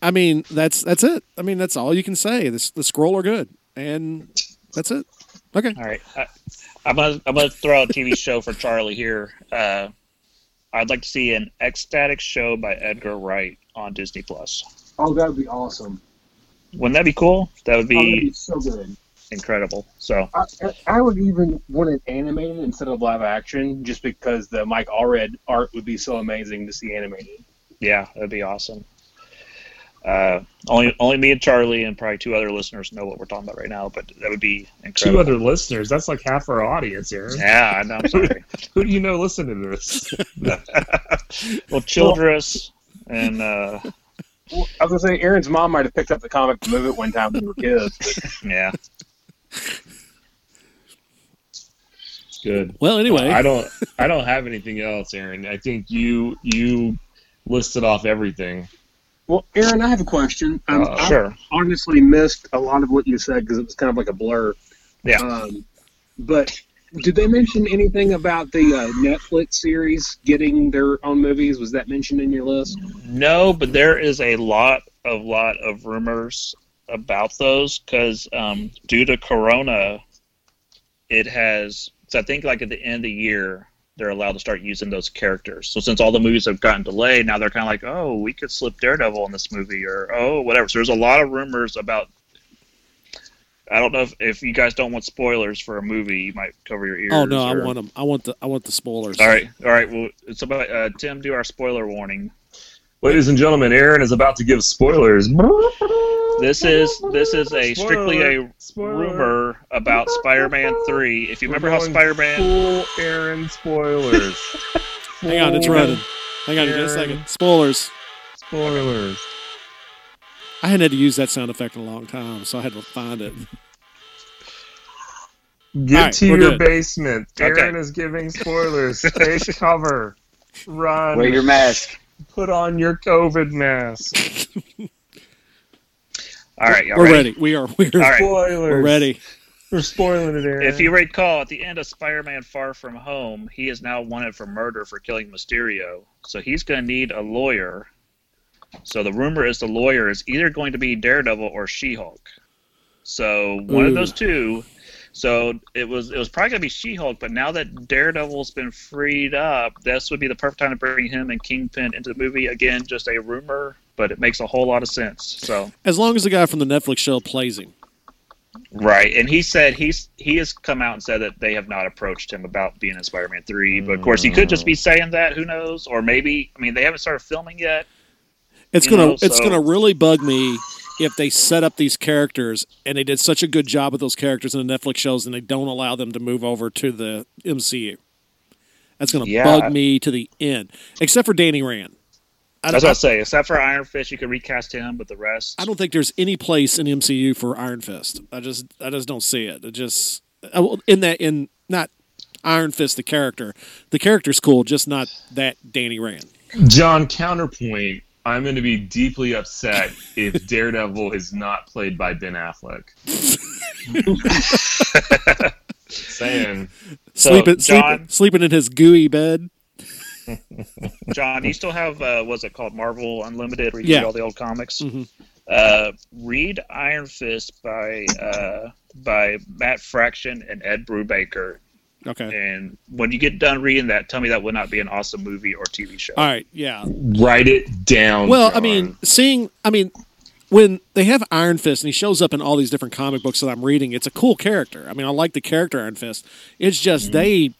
I 0.00 0.10
mean, 0.10 0.44
that's 0.50 0.82
that's 0.82 1.04
it. 1.04 1.22
I 1.36 1.42
mean, 1.42 1.58
that's 1.58 1.76
all 1.76 1.94
you 1.94 2.02
can 2.02 2.16
say. 2.16 2.48
The, 2.48 2.70
the 2.74 2.82
Skrull 2.82 3.14
are 3.18 3.22
good, 3.22 3.48
and 3.76 4.28
that's 4.74 4.90
it. 4.90 5.06
Okay. 5.54 5.74
All 5.76 5.84
right, 5.84 6.00
I, 6.16 6.26
I'm 6.86 6.96
gonna 6.96 7.20
I'm 7.26 7.34
gonna 7.34 7.50
throw 7.50 7.82
out 7.82 7.90
a 7.90 7.92
TV 7.92 8.16
show 8.16 8.40
for 8.40 8.52
Charlie 8.52 8.94
here. 8.94 9.30
Uh, 9.52 9.88
I'd 10.72 10.88
like 10.88 11.02
to 11.02 11.08
see 11.08 11.34
an 11.34 11.50
X-Statix 11.60 12.20
show 12.20 12.56
by 12.56 12.72
Edgar 12.74 13.18
Wright 13.18 13.58
on 13.76 13.92
Disney 13.92 14.22
Plus. 14.22 14.64
Oh, 14.98 15.14
that 15.14 15.28
would 15.28 15.36
be 15.36 15.48
awesome. 15.48 16.00
Wouldn't 16.74 16.94
that 16.94 17.04
be 17.04 17.12
cool? 17.12 17.50
That 17.64 17.76
would 17.76 17.86
Oh, 17.86 17.88
that'd 17.88 18.04
be 18.04 18.20
be 18.28 18.32
so 18.32 18.58
good. 18.58 18.96
incredible. 19.30 19.86
So 19.98 20.28
I, 20.34 20.44
I 20.86 21.00
would 21.00 21.18
even 21.18 21.62
want 21.68 21.90
it 21.90 22.02
animated 22.06 22.58
instead 22.58 22.88
of 22.88 23.00
live 23.02 23.22
action, 23.22 23.84
just 23.84 24.02
because 24.02 24.48
the 24.48 24.64
Mike 24.64 24.88
Allred 24.88 25.34
art 25.48 25.70
would 25.74 25.84
be 25.84 25.96
so 25.96 26.16
amazing 26.18 26.66
to 26.66 26.72
see 26.72 26.94
animated. 26.94 27.44
yeah, 27.80 28.06
that'd 28.14 28.30
be 28.30 28.42
awesome. 28.42 28.84
Uh, 30.04 30.40
only 30.68 30.96
only 30.98 31.16
me 31.16 31.30
and 31.30 31.40
Charlie 31.40 31.84
and 31.84 31.96
probably 31.96 32.18
two 32.18 32.34
other 32.34 32.50
listeners 32.50 32.90
know 32.92 33.04
what 33.06 33.18
we're 33.18 33.24
talking 33.24 33.44
about 33.44 33.56
right 33.58 33.68
now, 33.68 33.88
but 33.88 34.10
that 34.20 34.30
would 34.30 34.40
be 34.40 34.66
Two 34.96 35.20
other 35.20 35.36
listeners. 35.36 35.88
That's 35.88 36.08
like 36.08 36.20
half 36.24 36.48
our 36.48 36.64
audience, 36.64 37.12
Aaron. 37.12 37.38
Yeah, 37.38 37.74
I 37.78 37.82
know. 37.84 37.94
I'm 38.02 38.08
sorry. 38.08 38.44
Who 38.74 38.82
do 38.82 38.90
you 38.90 38.98
know 38.98 39.16
listening 39.20 39.62
to 39.62 39.68
this? 39.68 40.12
well, 41.70 41.80
Childress 41.82 42.72
and 43.06 43.40
uh, 43.40 43.78
Well, 44.52 44.68
I 44.80 44.84
was 44.84 45.02
gonna 45.02 45.16
say 45.16 45.22
Aaron's 45.22 45.48
mom 45.48 45.72
might 45.72 45.86
have 45.86 45.94
picked 45.94 46.10
up 46.10 46.20
the 46.20 46.28
comic 46.28 46.60
to 46.60 46.70
move 46.70 46.86
it 46.86 46.96
one 46.96 47.10
time 47.10 47.32
when 47.32 47.42
we 47.42 47.48
were 47.48 47.54
kids. 47.54 48.40
yeah, 48.44 48.72
Good. 52.42 52.74
Well, 52.80 52.98
anyway, 52.98 53.30
I 53.30 53.40
don't. 53.42 53.68
I 53.98 54.08
don't 54.08 54.24
have 54.24 54.46
anything 54.46 54.80
else, 54.80 55.14
Aaron. 55.14 55.46
I 55.46 55.58
think 55.58 55.90
you 55.90 56.36
you 56.42 56.98
listed 57.46 57.84
off 57.84 58.04
everything. 58.04 58.68
Well, 59.28 59.44
Aaron, 59.54 59.80
I 59.80 59.88
have 59.88 60.00
a 60.00 60.04
question. 60.04 60.60
Um, 60.66 60.82
Uh, 60.82 60.96
I 60.98 61.34
honestly 61.52 62.00
missed 62.00 62.48
a 62.52 62.58
lot 62.58 62.82
of 62.82 62.90
what 62.90 63.06
you 63.06 63.16
said 63.16 63.40
because 63.44 63.58
it 63.58 63.64
was 63.64 63.76
kind 63.76 63.90
of 63.90 63.96
like 63.96 64.08
a 64.08 64.12
blur. 64.12 64.54
Yeah. 65.04 65.18
Um, 65.18 65.64
but 66.18 66.60
did 67.00 67.14
they 67.14 67.26
mention 67.26 67.66
anything 67.68 68.14
about 68.14 68.52
the 68.52 68.74
uh, 68.74 68.88
Netflix 69.02 69.54
series 69.54 70.18
getting 70.24 70.70
their 70.70 71.04
own 71.04 71.20
movies? 71.20 71.58
Was 71.58 71.72
that 71.72 71.88
mentioned 71.88 72.20
in 72.20 72.30
your 72.30 72.44
list? 72.44 72.78
No, 73.06 73.52
but 73.52 73.72
there 73.72 73.98
is 73.98 74.20
a 74.20 74.36
lot 74.36 74.82
of 75.04 75.22
lot 75.22 75.56
of 75.58 75.86
rumors 75.86 76.54
about 76.88 77.36
those 77.38 77.78
because 77.78 78.28
um, 78.32 78.70
due 78.86 79.04
to 79.06 79.16
Corona, 79.16 79.98
it 81.08 81.26
has. 81.26 81.90
So 82.08 82.18
I 82.18 82.22
think 82.22 82.44
like 82.44 82.60
at 82.60 82.68
the 82.68 82.82
end 82.82 82.96
of 82.96 83.02
the 83.02 83.10
year, 83.10 83.68
they're 83.96 84.10
allowed 84.10 84.32
to 84.32 84.40
start 84.40 84.60
using 84.60 84.90
those 84.90 85.08
characters. 85.08 85.68
So 85.68 85.80
since 85.80 86.00
all 86.00 86.12
the 86.12 86.20
movies 86.20 86.44
have 86.46 86.60
gotten 86.60 86.82
delayed, 86.82 87.26
now 87.26 87.38
they're 87.38 87.50
kind 87.50 87.64
of 87.64 87.68
like, 87.68 87.84
oh, 87.84 88.18
we 88.18 88.32
could 88.32 88.50
slip 88.50 88.78
Daredevil 88.80 89.26
in 89.26 89.32
this 89.32 89.50
movie, 89.50 89.86
or 89.86 90.10
oh, 90.12 90.42
whatever. 90.42 90.68
So 90.68 90.78
there's 90.78 90.88
a 90.88 90.94
lot 90.94 91.22
of 91.22 91.30
rumors 91.30 91.76
about. 91.76 92.08
I 93.72 93.78
don't 93.78 93.92
know 93.92 94.02
if, 94.02 94.14
if 94.20 94.42
you 94.42 94.52
guys 94.52 94.74
don't 94.74 94.92
want 94.92 95.04
spoilers 95.04 95.58
for 95.58 95.78
a 95.78 95.82
movie, 95.82 96.20
you 96.20 96.34
might 96.34 96.52
cover 96.66 96.86
your 96.86 96.98
ears. 96.98 97.12
oh 97.14 97.24
no, 97.24 97.42
I 97.42 97.54
want 97.56 97.76
them. 97.76 97.90
I 97.96 98.02
want 98.02 98.24
the 98.24 98.36
I 98.42 98.46
want 98.46 98.64
the 98.64 98.72
spoilers. 98.72 99.18
All 99.18 99.26
right, 99.26 99.48
all 99.64 99.70
right. 99.70 99.90
Well, 99.90 100.08
it's 100.26 100.42
about 100.42 100.70
uh, 100.70 100.90
Tim. 100.98 101.22
Do 101.22 101.32
our 101.32 101.42
spoiler 101.42 101.86
warning. 101.86 102.30
Ladies 103.00 103.28
and 103.28 103.36
gentlemen, 103.36 103.72
Aaron 103.72 104.02
is 104.02 104.12
about 104.12 104.36
to 104.36 104.44
give 104.44 104.62
spoilers. 104.62 105.28
This 106.38 106.64
is 106.64 107.02
this 107.12 107.34
is 107.34 107.52
a 107.52 107.74
strictly 107.74 108.20
a 108.22 108.52
Spoiler. 108.58 108.96
rumor 108.96 109.66
about 109.70 110.08
Spider-Man 110.10 110.74
Three. 110.86 111.24
If 111.30 111.40
you 111.40 111.48
We're 111.48 111.54
remember 111.54 111.70
how 111.70 111.80
Spider-Man, 111.80 112.38
Full 112.38 113.04
Aaron 113.04 113.48
spoilers. 113.48 114.36
Hang 115.20 115.40
on, 115.40 115.54
it's 115.54 115.66
Full 115.66 115.74
running. 115.74 115.98
Hang 116.46 116.58
on, 116.58 116.66
just 116.68 116.96
a 116.96 116.98
second. 116.98 117.26
Spoilers. 117.26 117.90
Spoilers. 118.36 119.18
I 120.62 120.68
hadn't 120.68 120.82
had 120.82 120.90
to 120.92 120.96
use 120.96 121.16
that 121.16 121.28
sound 121.28 121.50
effect 121.50 121.74
in 121.76 121.82
a 121.82 121.84
long 121.84 122.06
time, 122.06 122.44
so 122.44 122.58
I 122.58 122.62
had 122.62 122.72
to 122.74 122.82
find 122.82 123.20
it. 123.20 123.32
Get 125.86 125.96
All 125.98 126.04
right, 126.04 126.12
to 126.14 126.26
your 126.26 126.38
good. 126.38 126.58
basement. 126.58 127.28
Okay. 127.40 127.60
Aaron 127.60 127.76
is 127.76 127.90
giving 127.90 128.30
spoilers. 128.30 129.02
Take 129.02 129.42
cover. 129.56 130.16
Run. 130.66 131.16
Wear 131.18 131.28
your 131.28 131.42
mask. 131.42 131.98
Put 132.28 132.50
on 132.50 132.78
your 132.78 132.96
COVID 132.98 133.50
mask. 133.52 134.14
all 136.58 136.68
right, 136.68 136.86
y'all 136.86 136.98
We're 136.98 137.04
ready? 137.04 137.30
ready. 137.30 137.40
We 137.40 137.54
are. 137.56 137.66
We're, 137.78 137.90
All 137.94 138.00
right. 138.00 138.18
Spoilers. 138.18 138.70
we're 138.70 138.82
ready. 138.82 139.20
We're 139.72 139.80
spoiling 139.80 140.36
it, 140.36 140.44
Aaron. 140.44 140.66
If 140.68 140.78
you 140.78 140.90
recall, 140.92 141.40
at 141.40 141.48
the 141.48 141.64
end 141.64 141.78
of 141.78 141.86
Spider-Man: 141.86 142.42
Far 142.42 142.74
From 142.74 142.94
Home, 142.94 143.48
he 143.52 143.70
is 143.70 143.80
now 143.80 144.02
wanted 144.02 144.36
for 144.36 144.46
murder 144.46 144.84
for 144.84 144.98
killing 144.98 145.30
Mysterio. 145.30 146.02
So 146.26 146.42
he's 146.42 146.62
going 146.62 146.80
to 146.82 146.86
need 146.86 147.10
a 147.10 147.22
lawyer. 147.22 147.86
So 148.84 149.02
the 149.02 149.12
rumor 149.12 149.46
is 149.46 149.58
the 149.58 149.66
lawyer 149.66 150.08
is 150.08 150.24
either 150.26 150.50
going 150.50 150.72
to 150.72 150.78
be 150.78 150.96
Daredevil 150.96 151.44
or 151.44 151.66
She-Hulk. 151.66 152.28
So 153.04 153.60
one 153.66 153.86
of 153.86 153.94
those 153.94 154.12
two. 154.12 154.64
So 155.12 155.52
it 155.74 155.86
was 155.86 156.10
it 156.10 156.18
was 156.18 156.28
probably 156.28 156.50
going 156.50 156.60
to 156.60 156.64
be 156.64 156.70
She-Hulk, 156.70 157.20
but 157.20 157.30
now 157.30 157.52
that 157.52 157.86
Daredevil's 157.86 158.50
been 158.50 158.70
freed 158.70 159.34
up, 159.34 159.74
this 159.82 160.10
would 160.10 160.20
be 160.20 160.28
the 160.28 160.34
perfect 160.34 160.60
time 160.60 160.70
to 160.70 160.76
bring 160.76 161.06
him 161.06 161.30
and 161.30 161.42
Kingpin 161.42 161.94
into 161.94 162.12
the 162.12 162.18
movie. 162.18 162.46
Again, 162.46 162.86
just 162.86 163.08
a 163.08 163.18
rumor, 163.18 163.76
but 163.96 164.10
it 164.10 164.18
makes 164.18 164.40
a 164.40 164.46
whole 164.46 164.66
lot 164.66 164.82
of 164.82 164.88
sense. 164.88 165.38
So 165.40 165.70
As 165.84 165.98
long 165.98 166.16
as 166.16 166.24
the 166.24 166.30
guy 166.30 166.46
from 166.46 166.60
the 166.60 166.64
Netflix 166.64 166.98
show 166.98 167.20
plays 167.20 167.58
him. 167.58 167.74
Right, 168.70 169.14
and 169.14 169.28
he 169.28 169.42
said 169.42 169.74
he's 169.74 170.08
he 170.16 170.36
has 170.36 170.52
come 170.52 170.80
out 170.82 170.94
and 170.94 171.02
said 171.02 171.18
that 171.18 171.38
they 171.40 171.54
have 171.54 171.68
not 171.68 171.86
approached 171.86 172.32
him 172.32 172.44
about 172.44 172.78
being 172.80 172.96
in 172.96 173.02
Spider-Man 173.02 173.42
three. 173.46 173.80
But 173.80 173.92
of 173.92 174.02
course, 174.02 174.22
he 174.22 174.30
could 174.30 174.48
just 174.48 174.64
be 174.64 174.72
mm. 174.72 174.78
saying 174.78 175.10
that. 175.10 175.34
Who 175.34 175.44
knows? 175.44 175.86
Or 175.86 176.00
maybe 176.00 176.50
I 176.56 176.60
mean 176.60 176.74
they 176.74 176.84
haven't 176.84 176.98
started 176.98 177.20
filming 177.20 177.58
yet. 177.58 177.86
It's 178.72 178.86
gonna 178.86 179.06
know, 179.06 179.12
it's 179.20 179.36
so- 179.38 179.42
gonna 179.44 179.60
really 179.60 179.92
bug 179.92 180.22
me 180.22 180.58
if 181.00 181.16
they 181.16 181.30
set 181.30 181.64
up 181.64 181.76
these 181.76 181.96
characters 181.96 182.66
and 182.86 182.96
they 182.96 183.04
did 183.04 183.18
such 183.20 183.42
a 183.42 183.46
good 183.46 183.66
job 183.66 183.92
with 183.92 184.00
those 184.00 184.14
characters 184.14 184.54
in 184.54 184.64
the 184.66 184.78
Netflix 184.78 184.98
shows 184.98 185.26
and 185.26 185.34
they 185.34 185.40
don't 185.40 185.66
allow 185.68 185.96
them 185.96 186.12
to 186.12 186.20
move 186.20 186.44
over 186.44 186.70
to 186.70 186.92
the 186.92 187.26
MCU. 187.44 187.96
That's 188.98 189.10
gonna 189.12 189.26
Yeah. 189.26 189.44
bug 189.44 189.72
me 189.72 189.98
to 189.98 190.10
the 190.10 190.30
end. 190.38 190.70
Except 191.00 191.26
for 191.26 191.34
Danny 191.34 191.62
Rand. 191.62 191.96
I 192.64 192.70
That's 192.70 192.82
don't, 192.84 192.90
what 192.90 192.96
I 192.96 193.00
say. 193.00 193.20
Except 193.20 193.48
for 193.48 193.60
Iron 193.60 193.84
Fist, 193.84 194.12
you 194.12 194.18
could 194.18 194.30
recast 194.30 194.72
him, 194.72 194.96
but 194.96 195.08
the 195.08 195.16
rest. 195.16 195.60
I 195.60 195.64
don't 195.64 195.76
think 195.76 195.92
there's 195.92 196.12
any 196.16 196.36
place 196.36 196.78
in 196.78 196.86
MCU 196.86 197.34
for 197.34 197.58
Iron 197.58 197.80
Fist. 197.80 198.20
I 198.30 198.38
just 198.38 198.66
I 198.80 198.88
just 198.90 199.08
don't 199.08 199.22
see 199.22 199.46
it. 199.46 199.64
It 199.64 199.72
just 199.72 200.22
uh, 200.52 200.76
in 200.86 201.00
that 201.00 201.20
in 201.20 201.48
not 201.68 201.90
Iron 202.44 202.70
Fist 202.70 202.96
the 202.96 203.02
character. 203.02 203.52
The 203.90 203.98
character's 203.98 204.38
cool, 204.38 204.62
just 204.62 204.86
not 204.86 205.08
that 205.32 205.56
Danny 205.72 205.98
Rand. 205.98 206.26
John, 206.68 207.08
counterpoint. 207.08 208.04
I'm 208.24 208.44
going 208.44 208.54
to 208.54 208.62
be 208.62 208.76
deeply 208.78 209.34
upset 209.34 209.90
if 210.16 210.46
Daredevil 210.46 211.12
is 211.12 211.32
not 211.32 211.66
played 211.66 211.98
by 211.98 212.14
Ben 212.14 212.34
Affleck. 212.34 212.84
Saying. 215.88 216.68
So, 217.14 217.30
sleeping, 217.30 217.58
John- 217.58 217.58
sleeping 217.58 218.08
sleeping 218.08 218.42
in 218.42 218.50
his 218.50 218.68
gooey 218.68 219.08
bed. 219.08 219.50
John, 221.12 221.44
you 221.44 221.52
still 221.52 221.72
have 221.72 222.00
uh, 222.00 222.22
what's 222.22 222.44
it 222.44 222.52
called? 222.54 222.74
Marvel 222.74 223.24
Unlimited, 223.24 223.72
where 223.72 223.82
you 223.82 223.88
Yeah. 223.88 223.98
read 223.98 224.04
all 224.06 224.12
the 224.12 224.20
old 224.20 224.36
comics. 224.36 224.80
Mhm. 224.80 225.08
Uh, 225.48 225.92
read 226.12 226.60
Iron 226.70 227.06
Fist 227.06 227.60
by 227.62 228.06
uh, 228.20 228.70
by 229.04 229.38
Matt 229.58 229.80
Fraction 229.80 230.44
and 230.48 230.62
Ed 230.64 230.86
Brubaker. 230.86 231.58
Okay. 232.06 232.24
And 232.54 232.76
when 232.90 233.12
you 233.12 233.18
get 233.18 233.38
done 233.38 233.62
reading 233.62 233.86
that, 233.88 234.08
tell 234.08 234.20
me 234.20 234.28
that 234.30 234.42
would 234.42 234.54
not 234.54 234.70
be 234.70 234.80
an 234.80 234.88
awesome 234.88 235.22
movie 235.22 235.54
or 235.54 235.64
TV 235.64 235.98
show. 235.98 236.14
All 236.16 236.24
right, 236.24 236.46
yeah. 236.52 236.84
Write 236.86 237.48
it 237.48 237.84
down. 237.84 238.28
Well, 238.28 238.50
I 238.54 238.60
mean, 238.60 238.96
seeing, 239.02 239.50
I 239.64 239.70
mean, 239.70 239.92
when 240.48 240.80
they 240.94 241.04
have 241.04 241.22
Iron 241.30 241.58
Fist 241.58 241.82
and 241.82 241.88
he 241.88 241.92
shows 241.92 242.20
up 242.20 242.34
in 242.34 242.42
all 242.42 242.56
these 242.56 242.70
different 242.70 242.92
comic 242.92 243.22
books 243.22 243.40
that 243.40 243.48
I'm 243.48 243.64
reading, 243.64 243.92
it's 243.92 244.06
a 244.06 244.10
cool 244.10 244.36
character. 244.36 244.86
I 244.88 244.92
mean, 244.94 245.06
I 245.06 245.10
like 245.10 245.32
the 245.32 245.40
character 245.40 245.80
Iron 245.80 245.94
Fist. 245.94 246.26
It's 246.58 246.80
just 246.80 247.06
Mm-hmm. 247.06 247.12
they 247.12 247.52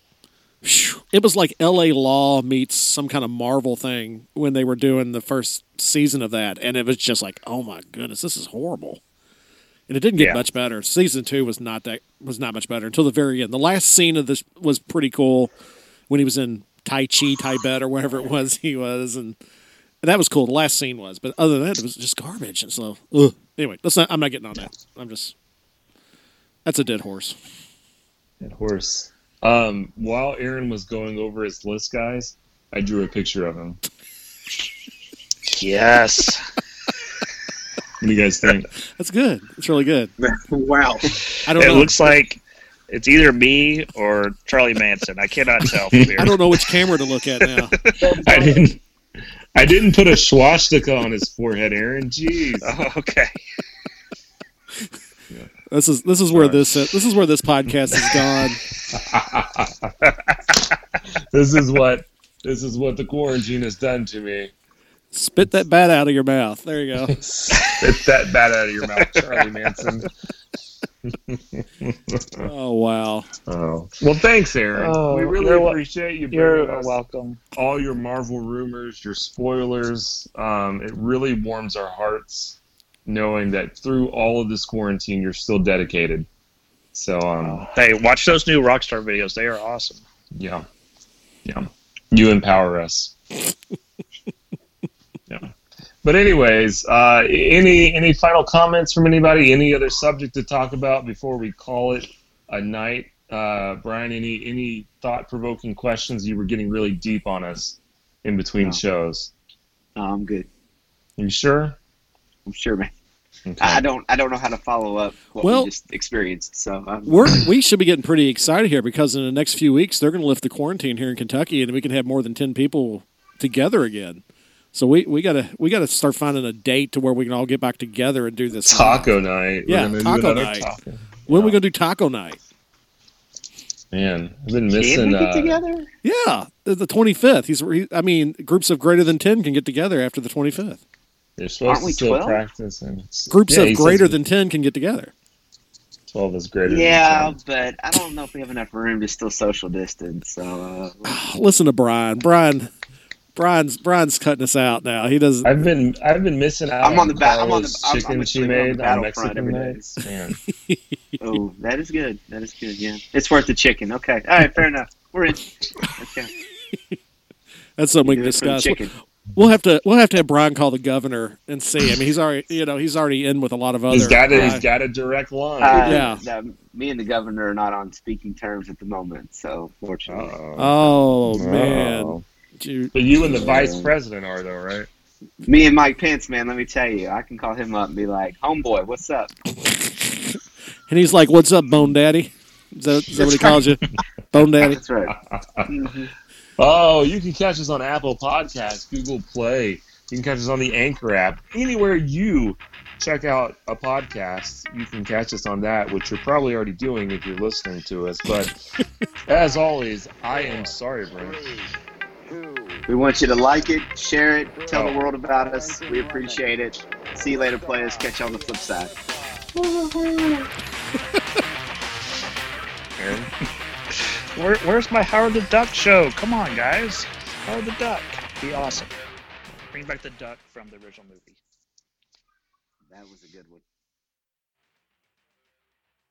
it 1.12 1.22
was 1.24 1.34
like 1.34 1.52
L.A. 1.58 1.90
Law 1.92 2.40
meets 2.40 2.76
some 2.76 3.08
kind 3.08 3.24
of 3.24 3.30
Marvel 3.30 3.74
thing 3.74 4.28
when 4.34 4.52
they 4.52 4.62
were 4.62 4.76
doing 4.76 5.10
the 5.10 5.20
first 5.20 5.64
season 5.80 6.22
of 6.22 6.30
that, 6.30 6.56
and 6.62 6.76
it 6.76 6.86
was 6.86 6.96
just 6.96 7.20
like, 7.20 7.40
oh 7.48 7.62
my 7.64 7.80
goodness, 7.90 8.20
this 8.20 8.36
is 8.36 8.46
horrible. 8.46 9.00
And 9.88 9.96
it 9.96 10.00
didn't 10.00 10.18
get 10.18 10.28
Yeah. 10.28 10.34
much 10.34 10.52
better. 10.52 10.80
Season 10.82 11.24
two 11.24 11.44
was 11.44 11.60
not 11.60 11.84
that 11.84 12.00
was 12.20 12.38
not 12.38 12.54
much 12.54 12.68
better 12.68 12.86
until 12.86 13.04
the 13.04 13.10
very 13.10 13.42
end. 13.42 13.52
The 13.52 13.58
last 13.58 13.88
scene 13.88 14.16
of 14.16 14.26
this 14.26 14.42
was 14.60 14.78
pretty 14.78 15.10
cool 15.10 15.50
when 16.08 16.18
he 16.20 16.24
was 16.24 16.38
in 16.38 16.64
Tai 16.84 17.06
Chi, 17.06 17.34
Tibet, 17.38 17.82
or 17.82 17.88
wherever 17.88 18.18
it 18.18 18.30
was 18.30 18.56
he 18.58 18.74
was, 18.76 19.16
and, 19.16 19.36
and 20.02 20.08
that 20.08 20.18
was 20.18 20.28
cool. 20.28 20.46
The 20.46 20.52
last 20.52 20.76
scene 20.78 20.98
was, 20.98 21.18
but 21.18 21.34
other 21.38 21.58
than 21.58 21.68
that, 21.68 21.78
it 21.78 21.82
was 21.82 21.94
just 21.94 22.16
garbage. 22.16 22.62
And 22.62 22.72
so, 22.72 22.96
ugh. 23.14 23.34
anyway, 23.58 23.76
let's 23.82 23.96
not. 23.96 24.10
I'm 24.10 24.20
not 24.20 24.30
getting 24.30 24.46
on 24.46 24.54
that. 24.54 24.76
I'm 24.96 25.08
just. 25.08 25.36
That's 26.64 26.78
a 26.78 26.84
dead 26.84 27.00
horse. 27.02 27.34
Dead 28.40 28.52
horse. 28.52 29.12
Um, 29.42 29.92
while 29.96 30.36
Aaron 30.38 30.68
was 30.68 30.84
going 30.84 31.18
over 31.18 31.42
his 31.44 31.64
list, 31.64 31.92
guys, 31.92 32.36
I 32.72 32.80
drew 32.80 33.02
a 33.02 33.08
picture 33.08 33.46
of 33.46 33.56
him. 33.56 33.76
Yes. 35.60 36.52
What 38.02 38.08
do 38.08 38.14
you 38.14 38.20
guys 38.20 38.40
think? 38.40 38.66
That's 38.98 39.12
good. 39.12 39.40
It's 39.56 39.68
really 39.68 39.84
good. 39.84 40.10
wow. 40.50 40.96
I 41.46 41.52
don't 41.52 41.62
it 41.62 41.68
know. 41.68 41.74
looks 41.74 42.00
like 42.00 42.42
it's 42.88 43.06
either 43.06 43.30
me 43.32 43.86
or 43.94 44.32
Charlie 44.44 44.74
Manson. 44.74 45.20
I 45.20 45.28
cannot 45.28 45.60
tell 45.60 45.88
from 45.88 46.00
here. 46.00 46.16
I 46.18 46.24
don't 46.24 46.40
know 46.40 46.48
which 46.48 46.66
camera 46.66 46.98
to 46.98 47.04
look 47.04 47.28
at 47.28 47.42
now. 47.42 47.70
I 48.26 48.40
didn't. 48.40 48.82
I 49.54 49.66
didn't 49.66 49.94
put 49.94 50.08
a 50.08 50.16
swastika 50.16 50.96
on 50.96 51.12
his 51.12 51.28
forehead, 51.28 51.72
Aaron. 51.72 52.10
Jeez. 52.10 52.58
Oh, 52.64 52.92
okay. 52.96 53.28
This 55.70 55.88
is 55.88 56.02
this 56.02 56.20
is 56.20 56.32
where 56.32 56.48
this 56.48 56.76
uh, 56.76 56.86
this 56.90 57.04
is 57.04 57.14
where 57.14 57.26
this 57.26 57.40
podcast 57.40 57.94
has 57.94 58.08
gone. 58.12 58.50
this 61.32 61.54
is 61.54 61.70
what 61.70 62.06
this 62.42 62.64
is 62.64 62.76
what 62.76 62.96
the 62.96 63.04
quarantine 63.04 63.62
has 63.62 63.76
done 63.76 64.04
to 64.06 64.20
me. 64.20 64.50
Spit 65.12 65.50
that 65.52 65.68
bat 65.68 65.90
out 65.90 66.08
of 66.08 66.14
your 66.14 66.24
mouth. 66.24 66.62
There 66.64 66.82
you 66.82 66.94
go. 66.94 67.06
Spit 67.20 68.04
that 68.06 68.32
bat 68.32 68.50
out 68.52 68.68
of 68.68 68.74
your 68.74 68.86
mouth, 68.86 69.12
Charlie 69.14 69.50
Manson. 69.50 70.02
Oh 72.38 72.72
wow. 72.74 73.24
Oh 73.48 73.88
well, 74.02 74.14
thanks, 74.14 74.54
Aaron. 74.54 74.92
Oh, 74.94 75.16
we 75.16 75.24
really 75.24 75.68
appreciate 75.68 76.12
you 76.20 76.28
bringing 76.28 76.38
You're 76.38 76.78
us 76.78 76.86
welcome. 76.86 77.38
all 77.56 77.80
your 77.80 77.94
Marvel 77.94 78.38
rumors, 78.40 79.04
your 79.04 79.14
spoilers. 79.14 80.28
Um, 80.36 80.80
it 80.82 80.92
really 80.94 81.34
warms 81.34 81.74
our 81.74 81.88
hearts 81.88 82.60
knowing 83.04 83.50
that 83.50 83.76
through 83.76 84.08
all 84.10 84.40
of 84.40 84.48
this 84.48 84.64
quarantine, 84.64 85.22
you're 85.22 85.32
still 85.32 85.58
dedicated. 85.58 86.24
So, 86.92 87.18
um, 87.20 87.66
Hey, 87.74 87.94
watch 87.94 88.24
those 88.24 88.46
new 88.46 88.60
Rockstar 88.62 89.02
videos. 89.04 89.34
They 89.34 89.46
are 89.46 89.58
awesome. 89.58 89.96
yeah, 90.38 90.62
yeah, 91.42 91.66
you 92.10 92.30
empower 92.30 92.80
us. 92.80 93.16
yeah. 96.04 96.12
But 96.12 96.16
anyways, 96.16 96.84
uh, 96.86 97.24
any 97.28 97.94
any 97.94 98.12
final 98.12 98.44
comments 98.44 98.92
from 98.92 99.06
anybody? 99.06 99.52
Any 99.52 99.74
other 99.74 99.90
subject 99.90 100.34
to 100.34 100.42
talk 100.42 100.72
about 100.72 101.06
before 101.06 101.36
we 101.38 101.52
call 101.52 101.94
it 101.94 102.06
a 102.48 102.60
night? 102.60 103.06
Uh, 103.30 103.76
Brian, 103.76 104.12
any 104.12 104.44
any 104.44 104.86
thought 105.00 105.28
provoking 105.28 105.74
questions? 105.74 106.26
You 106.26 106.36
were 106.36 106.44
getting 106.44 106.68
really 106.70 106.92
deep 106.92 107.26
on 107.26 107.44
us 107.44 107.80
in 108.24 108.36
between 108.36 108.66
No. 108.66 108.72
shows. 108.72 109.32
No, 109.96 110.02
I'm 110.02 110.24
good. 110.24 110.46
You 111.16 111.30
sure? 111.30 111.76
I'm 112.46 112.52
sure, 112.52 112.76
man. 112.76 112.90
Okay. 113.46 113.56
I 113.60 113.80
don't. 113.80 114.04
I 114.08 114.16
don't 114.16 114.30
know 114.30 114.36
how 114.36 114.48
to 114.48 114.58
follow 114.58 114.96
up 114.98 115.14
what 115.32 115.44
Well- 115.44 115.64
we 115.64 115.70
just 115.70 115.90
experienced. 115.92 116.54
So 116.56 116.84
We're 117.04 117.26
we 117.48 117.60
should 117.62 117.78
be 117.78 117.84
getting 117.86 118.02
pretty 118.02 118.28
excited 118.28 118.70
here 118.70 118.82
because 118.82 119.14
in 119.14 119.24
the 119.24 119.32
next 119.32 119.54
few 119.54 119.72
weeks 119.72 119.98
they're 119.98 120.10
going 120.10 120.20
to 120.20 120.26
lift 120.26 120.42
the 120.42 120.48
quarantine 120.50 120.98
here 120.98 121.08
in 121.10 121.16
Kentucky 121.16 121.62
and 121.62 121.72
we 121.72 121.80
can 121.80 121.90
have 121.92 122.04
more 122.04 122.22
than 122.22 122.34
ten 122.34 122.52
people 122.54 123.04
together 123.38 123.84
again. 123.84 124.22
So 124.74 124.86
we, 124.86 125.04
we 125.06 125.20
gotta 125.20 125.50
we 125.58 125.68
gotta 125.70 125.86
start 125.86 126.14
finding 126.14 126.44
a 126.46 126.52
date 126.52 126.92
to 126.92 127.00
where 127.00 127.12
we 127.12 127.24
can 127.26 127.34
all 127.34 127.44
get 127.46 127.60
back 127.60 127.76
together 127.76 128.26
and 128.26 128.34
do 128.36 128.48
this. 128.48 128.70
Taco 128.76 129.20
night. 129.20 129.64
We're 129.68 129.76
Yeah, 129.76 129.82
gonna 129.88 130.02
taco 130.02 130.32
night. 130.34 130.60
taco. 130.62 130.92
When 131.26 131.42
are 131.42 131.44
we 131.44 131.50
gonna 131.50 131.60
do 131.60 131.70
taco 131.70 132.08
night? 132.08 132.40
Man, 133.92 134.34
I've 134.40 134.46
been 134.46 134.70
can 134.70 134.78
missing. 134.78 135.06
we 135.08 135.12
get 135.12 135.22
Uh, 135.28 135.32
together? 135.34 135.86
Yeah, 136.02 136.46
the 136.64 136.86
twenty 136.86 137.12
fifth. 137.12 137.46
He's 137.48 137.60
he, 137.60 137.86
I 137.92 138.00
mean 138.00 138.32
groups 138.46 138.70
of 138.70 138.78
greater 138.78 139.04
than 139.04 139.18
ten 139.18 139.42
can 139.42 139.52
get 139.52 139.66
together 139.66 140.00
after 140.00 140.20
the 140.22 140.30
twenty 140.30 140.50
fifth. 140.50 140.86
they're 141.36 141.48
supposed 141.50 141.68
Aren't 141.68 141.80
to 141.80 141.84
we 141.86 141.92
still 141.92 142.08
12? 142.08 142.24
practice. 142.26 142.80
And 142.82 143.02
Groups 143.28 143.56
yeah, 143.56 143.64
of 143.64 143.74
greater 143.76 144.08
than 144.08 144.24
ten 144.24 144.48
can 144.48 144.62
get 144.62 144.72
together. 144.72 145.12
twelve 146.10 146.34
is 146.34 146.46
greater. 146.46 146.74
Yeah, 146.74 147.24
than 147.24 147.34
10. 147.34 147.44
but 147.46 147.74
I 147.84 147.90
don't 147.90 148.14
know 148.14 148.24
if 148.24 148.32
we 148.32 148.40
have 148.40 148.50
enough 148.50 148.72
room 148.72 149.02
to 149.02 149.08
still 149.08 149.28
social 149.30 149.68
distance. 149.68 150.30
So 150.30 150.92
uh, 151.04 151.28
Listen 151.38 151.66
to 151.66 151.72
Brian. 151.72 152.18
Brian, 152.18 152.70
Brian's 153.34 153.78
Brian's 153.78 154.18
cutting 154.18 154.42
us 154.42 154.54
out 154.56 154.84
now. 154.84 155.08
He 155.08 155.18
doesn't. 155.18 155.46
I've 155.46 155.62
been 155.64 155.94
I've 156.04 156.22
been 156.22 156.38
missing 156.38 156.70
out. 156.70 156.84
I'm 156.84 156.98
on 156.98 157.08
the 157.08 157.14
ba- 157.14 157.26
I'm 157.40 157.50
on 157.50 157.62
the- 157.62 157.68
Carla's 157.68 157.82
I'm- 157.84 157.94
I'm 157.96 158.00
chicken 158.00 158.24
she 158.24 158.40
literally 158.40 158.60
on 158.60 158.66
the 158.68 158.74
made 158.76 158.86
on 158.86 159.00
battlefront 159.02 159.34
Mexican 159.34 159.38
every 159.38 159.52
day. 159.52 159.72
nights. 159.72 160.04
Man, 160.04 160.78
oh, 161.22 161.54
that 161.60 161.78
is 161.80 161.90
good. 161.90 162.18
That 162.28 162.42
is 162.42 162.52
good. 162.52 162.76
Yeah, 162.78 162.96
it's 163.12 163.30
worth 163.30 163.46
the 163.46 163.54
chicken. 163.54 163.92
Okay, 163.92 164.20
all 164.28 164.38
right, 164.38 164.54
fair 164.54 164.66
enough. 164.68 164.90
We're 165.12 165.26
in. 165.26 165.34
Okay, 166.02 166.26
That's 167.76 167.92
something 167.92 168.08
we 168.08 168.16
can 168.16 168.24
do 168.24 168.28
it 168.28 168.34
for 168.34 168.44
the 168.46 168.54
discuss. 168.60 168.90
We'll 169.36 169.48
have 169.48 169.62
to 169.62 169.80
we'll 169.84 169.98
have 169.98 170.08
to 170.10 170.16
have 170.18 170.26
Brian 170.26 170.52
call 170.54 170.70
the 170.72 170.78
governor 170.80 171.38
and 171.46 171.62
see. 171.62 171.78
I 171.92 171.94
mean, 171.94 172.06
he's 172.06 172.18
already 172.18 172.44
you 172.50 172.66
know 172.66 172.76
he's 172.76 172.96
already 172.96 173.24
in 173.24 173.40
with 173.40 173.52
a 173.52 173.56
lot 173.56 173.74
of 173.74 173.84
other. 173.84 173.94
he's 173.94 174.08
got 174.08 174.32
a, 174.32 174.40
uh, 174.42 174.50
he's 174.50 174.60
got 174.60 174.82
a 174.82 174.88
direct 174.88 175.30
line. 175.32 175.62
Uh, 175.62 175.88
Yeah. 176.26 176.40
no, 176.42 176.52
me 176.74 176.90
and 176.90 176.98
the 176.98 177.04
governor 177.04 177.46
are 177.48 177.54
not 177.54 177.72
on 177.72 177.92
speaking 177.92 178.34
terms 178.34 178.68
at 178.68 178.78
the 178.80 178.84
moment, 178.84 179.34
so 179.34 179.70
fortunately. 179.80 180.28
Uh-oh. 180.28 180.56
oh 180.58 181.38
man, 181.38 182.00
Uh-oh. 182.04 182.24
Dude, 182.58 182.92
But 182.92 183.02
you 183.02 183.24
and 183.24 183.34
the 183.34 183.40
vice 183.40 183.80
president 183.80 184.24
are 184.24 184.42
though, 184.42 184.56
right? 184.56 184.86
Me 185.46 185.66
and 185.66 185.74
Mike 185.76 185.98
Pence, 185.98 186.28
man, 186.28 186.48
let 186.48 186.56
me 186.56 186.64
tell 186.64 186.88
you, 186.90 187.08
I 187.08 187.22
can 187.22 187.38
call 187.38 187.54
him 187.54 187.74
up 187.74 187.88
and 187.88 187.96
be 187.96 188.06
like, 188.06 188.36
"Homeboy, 188.40 188.86
what's 188.86 189.08
up?" 189.10 189.30
and 189.46 190.98
he's 190.98 191.12
like, 191.12 191.30
"What's 191.30 191.52
up, 191.52 191.64
Bone 191.66 191.92
Daddy?" 191.92 192.32
Is 192.76 192.84
that, 192.84 193.08
is 193.08 193.16
that 193.18 193.24
what 193.24 193.32
he 193.32 193.38
calls 193.38 193.66
you, 193.66 193.76
Bone 194.32 194.50
Daddy? 194.50 194.74
That's 194.74 194.90
right. 194.90 195.08
Mhm. 195.58 196.08
Oh, 196.58 197.02
you 197.02 197.18
can 197.18 197.32
catch 197.32 197.58
us 197.58 197.70
on 197.70 197.80
Apple 197.80 198.14
Podcasts, 198.16 198.88
Google 198.90 199.22
Play. 199.32 199.68
You 200.10 200.18
can 200.18 200.22
catch 200.22 200.36
us 200.36 200.48
on 200.48 200.58
the 200.58 200.74
Anchor 200.76 201.14
app. 201.14 201.40
Anywhere 201.54 201.96
you 201.96 202.58
check 203.00 203.24
out 203.24 203.56
a 203.68 203.74
podcast, 203.74 204.64
you 204.78 204.84
can 204.84 205.02
catch 205.02 205.32
us 205.32 205.46
on 205.46 205.62
that, 205.62 205.90
which 205.90 206.10
you're 206.10 206.20
probably 206.20 206.54
already 206.54 206.72
doing 206.72 207.10
if 207.10 207.24
you're 207.24 207.36
listening 207.38 207.80
to 207.84 208.06
us. 208.06 208.18
But 208.28 208.52
as 209.28 209.56
always, 209.56 210.08
I 210.22 210.42
am 210.42 210.66
sorry, 210.66 211.06
Brent. 211.06 211.36
Three, 212.82 212.86
two, 212.86 212.92
We 212.92 212.94
want 212.94 213.20
you 213.20 213.26
to 213.28 213.34
like 213.34 213.70
it, 213.70 213.82
share 213.98 214.38
it, 214.38 214.48
tell 214.66 214.86
Oh. 214.86 214.92
the 214.92 214.98
world 214.98 215.14
about 215.14 215.54
us. 215.54 215.80
We 215.80 216.00
appreciate 216.00 216.60
it. 216.60 216.84
See 217.14 217.32
you 217.32 217.38
later, 217.38 217.58
players. 217.58 217.96
Catch 217.96 218.20
you 218.20 218.26
on 218.26 218.32
the 218.32 218.38
flip 218.38 218.56
side. 218.58 218.90
Where, 224.36 224.56
where's 224.58 224.90
my 224.90 225.02
Howard 225.02 225.34
the 225.34 225.42
Duck 225.42 225.68
show? 225.68 226.10
Come 226.12 226.32
on, 226.32 226.54
guys. 226.56 227.04
Howard 227.46 227.64
the 227.66 227.72
Duck. 227.72 228.00
Be 228.40 228.54
awesome. 228.54 228.86
Bring 229.72 229.84
back 229.84 230.02
the 230.02 230.10
duck 230.10 230.38
from 230.52 230.68
the 230.70 230.76
original 230.76 231.06
movie. 231.08 231.36
That 232.90 233.02
was 233.02 233.22
a 233.24 233.32
good 233.34 233.46
one. 233.50 233.60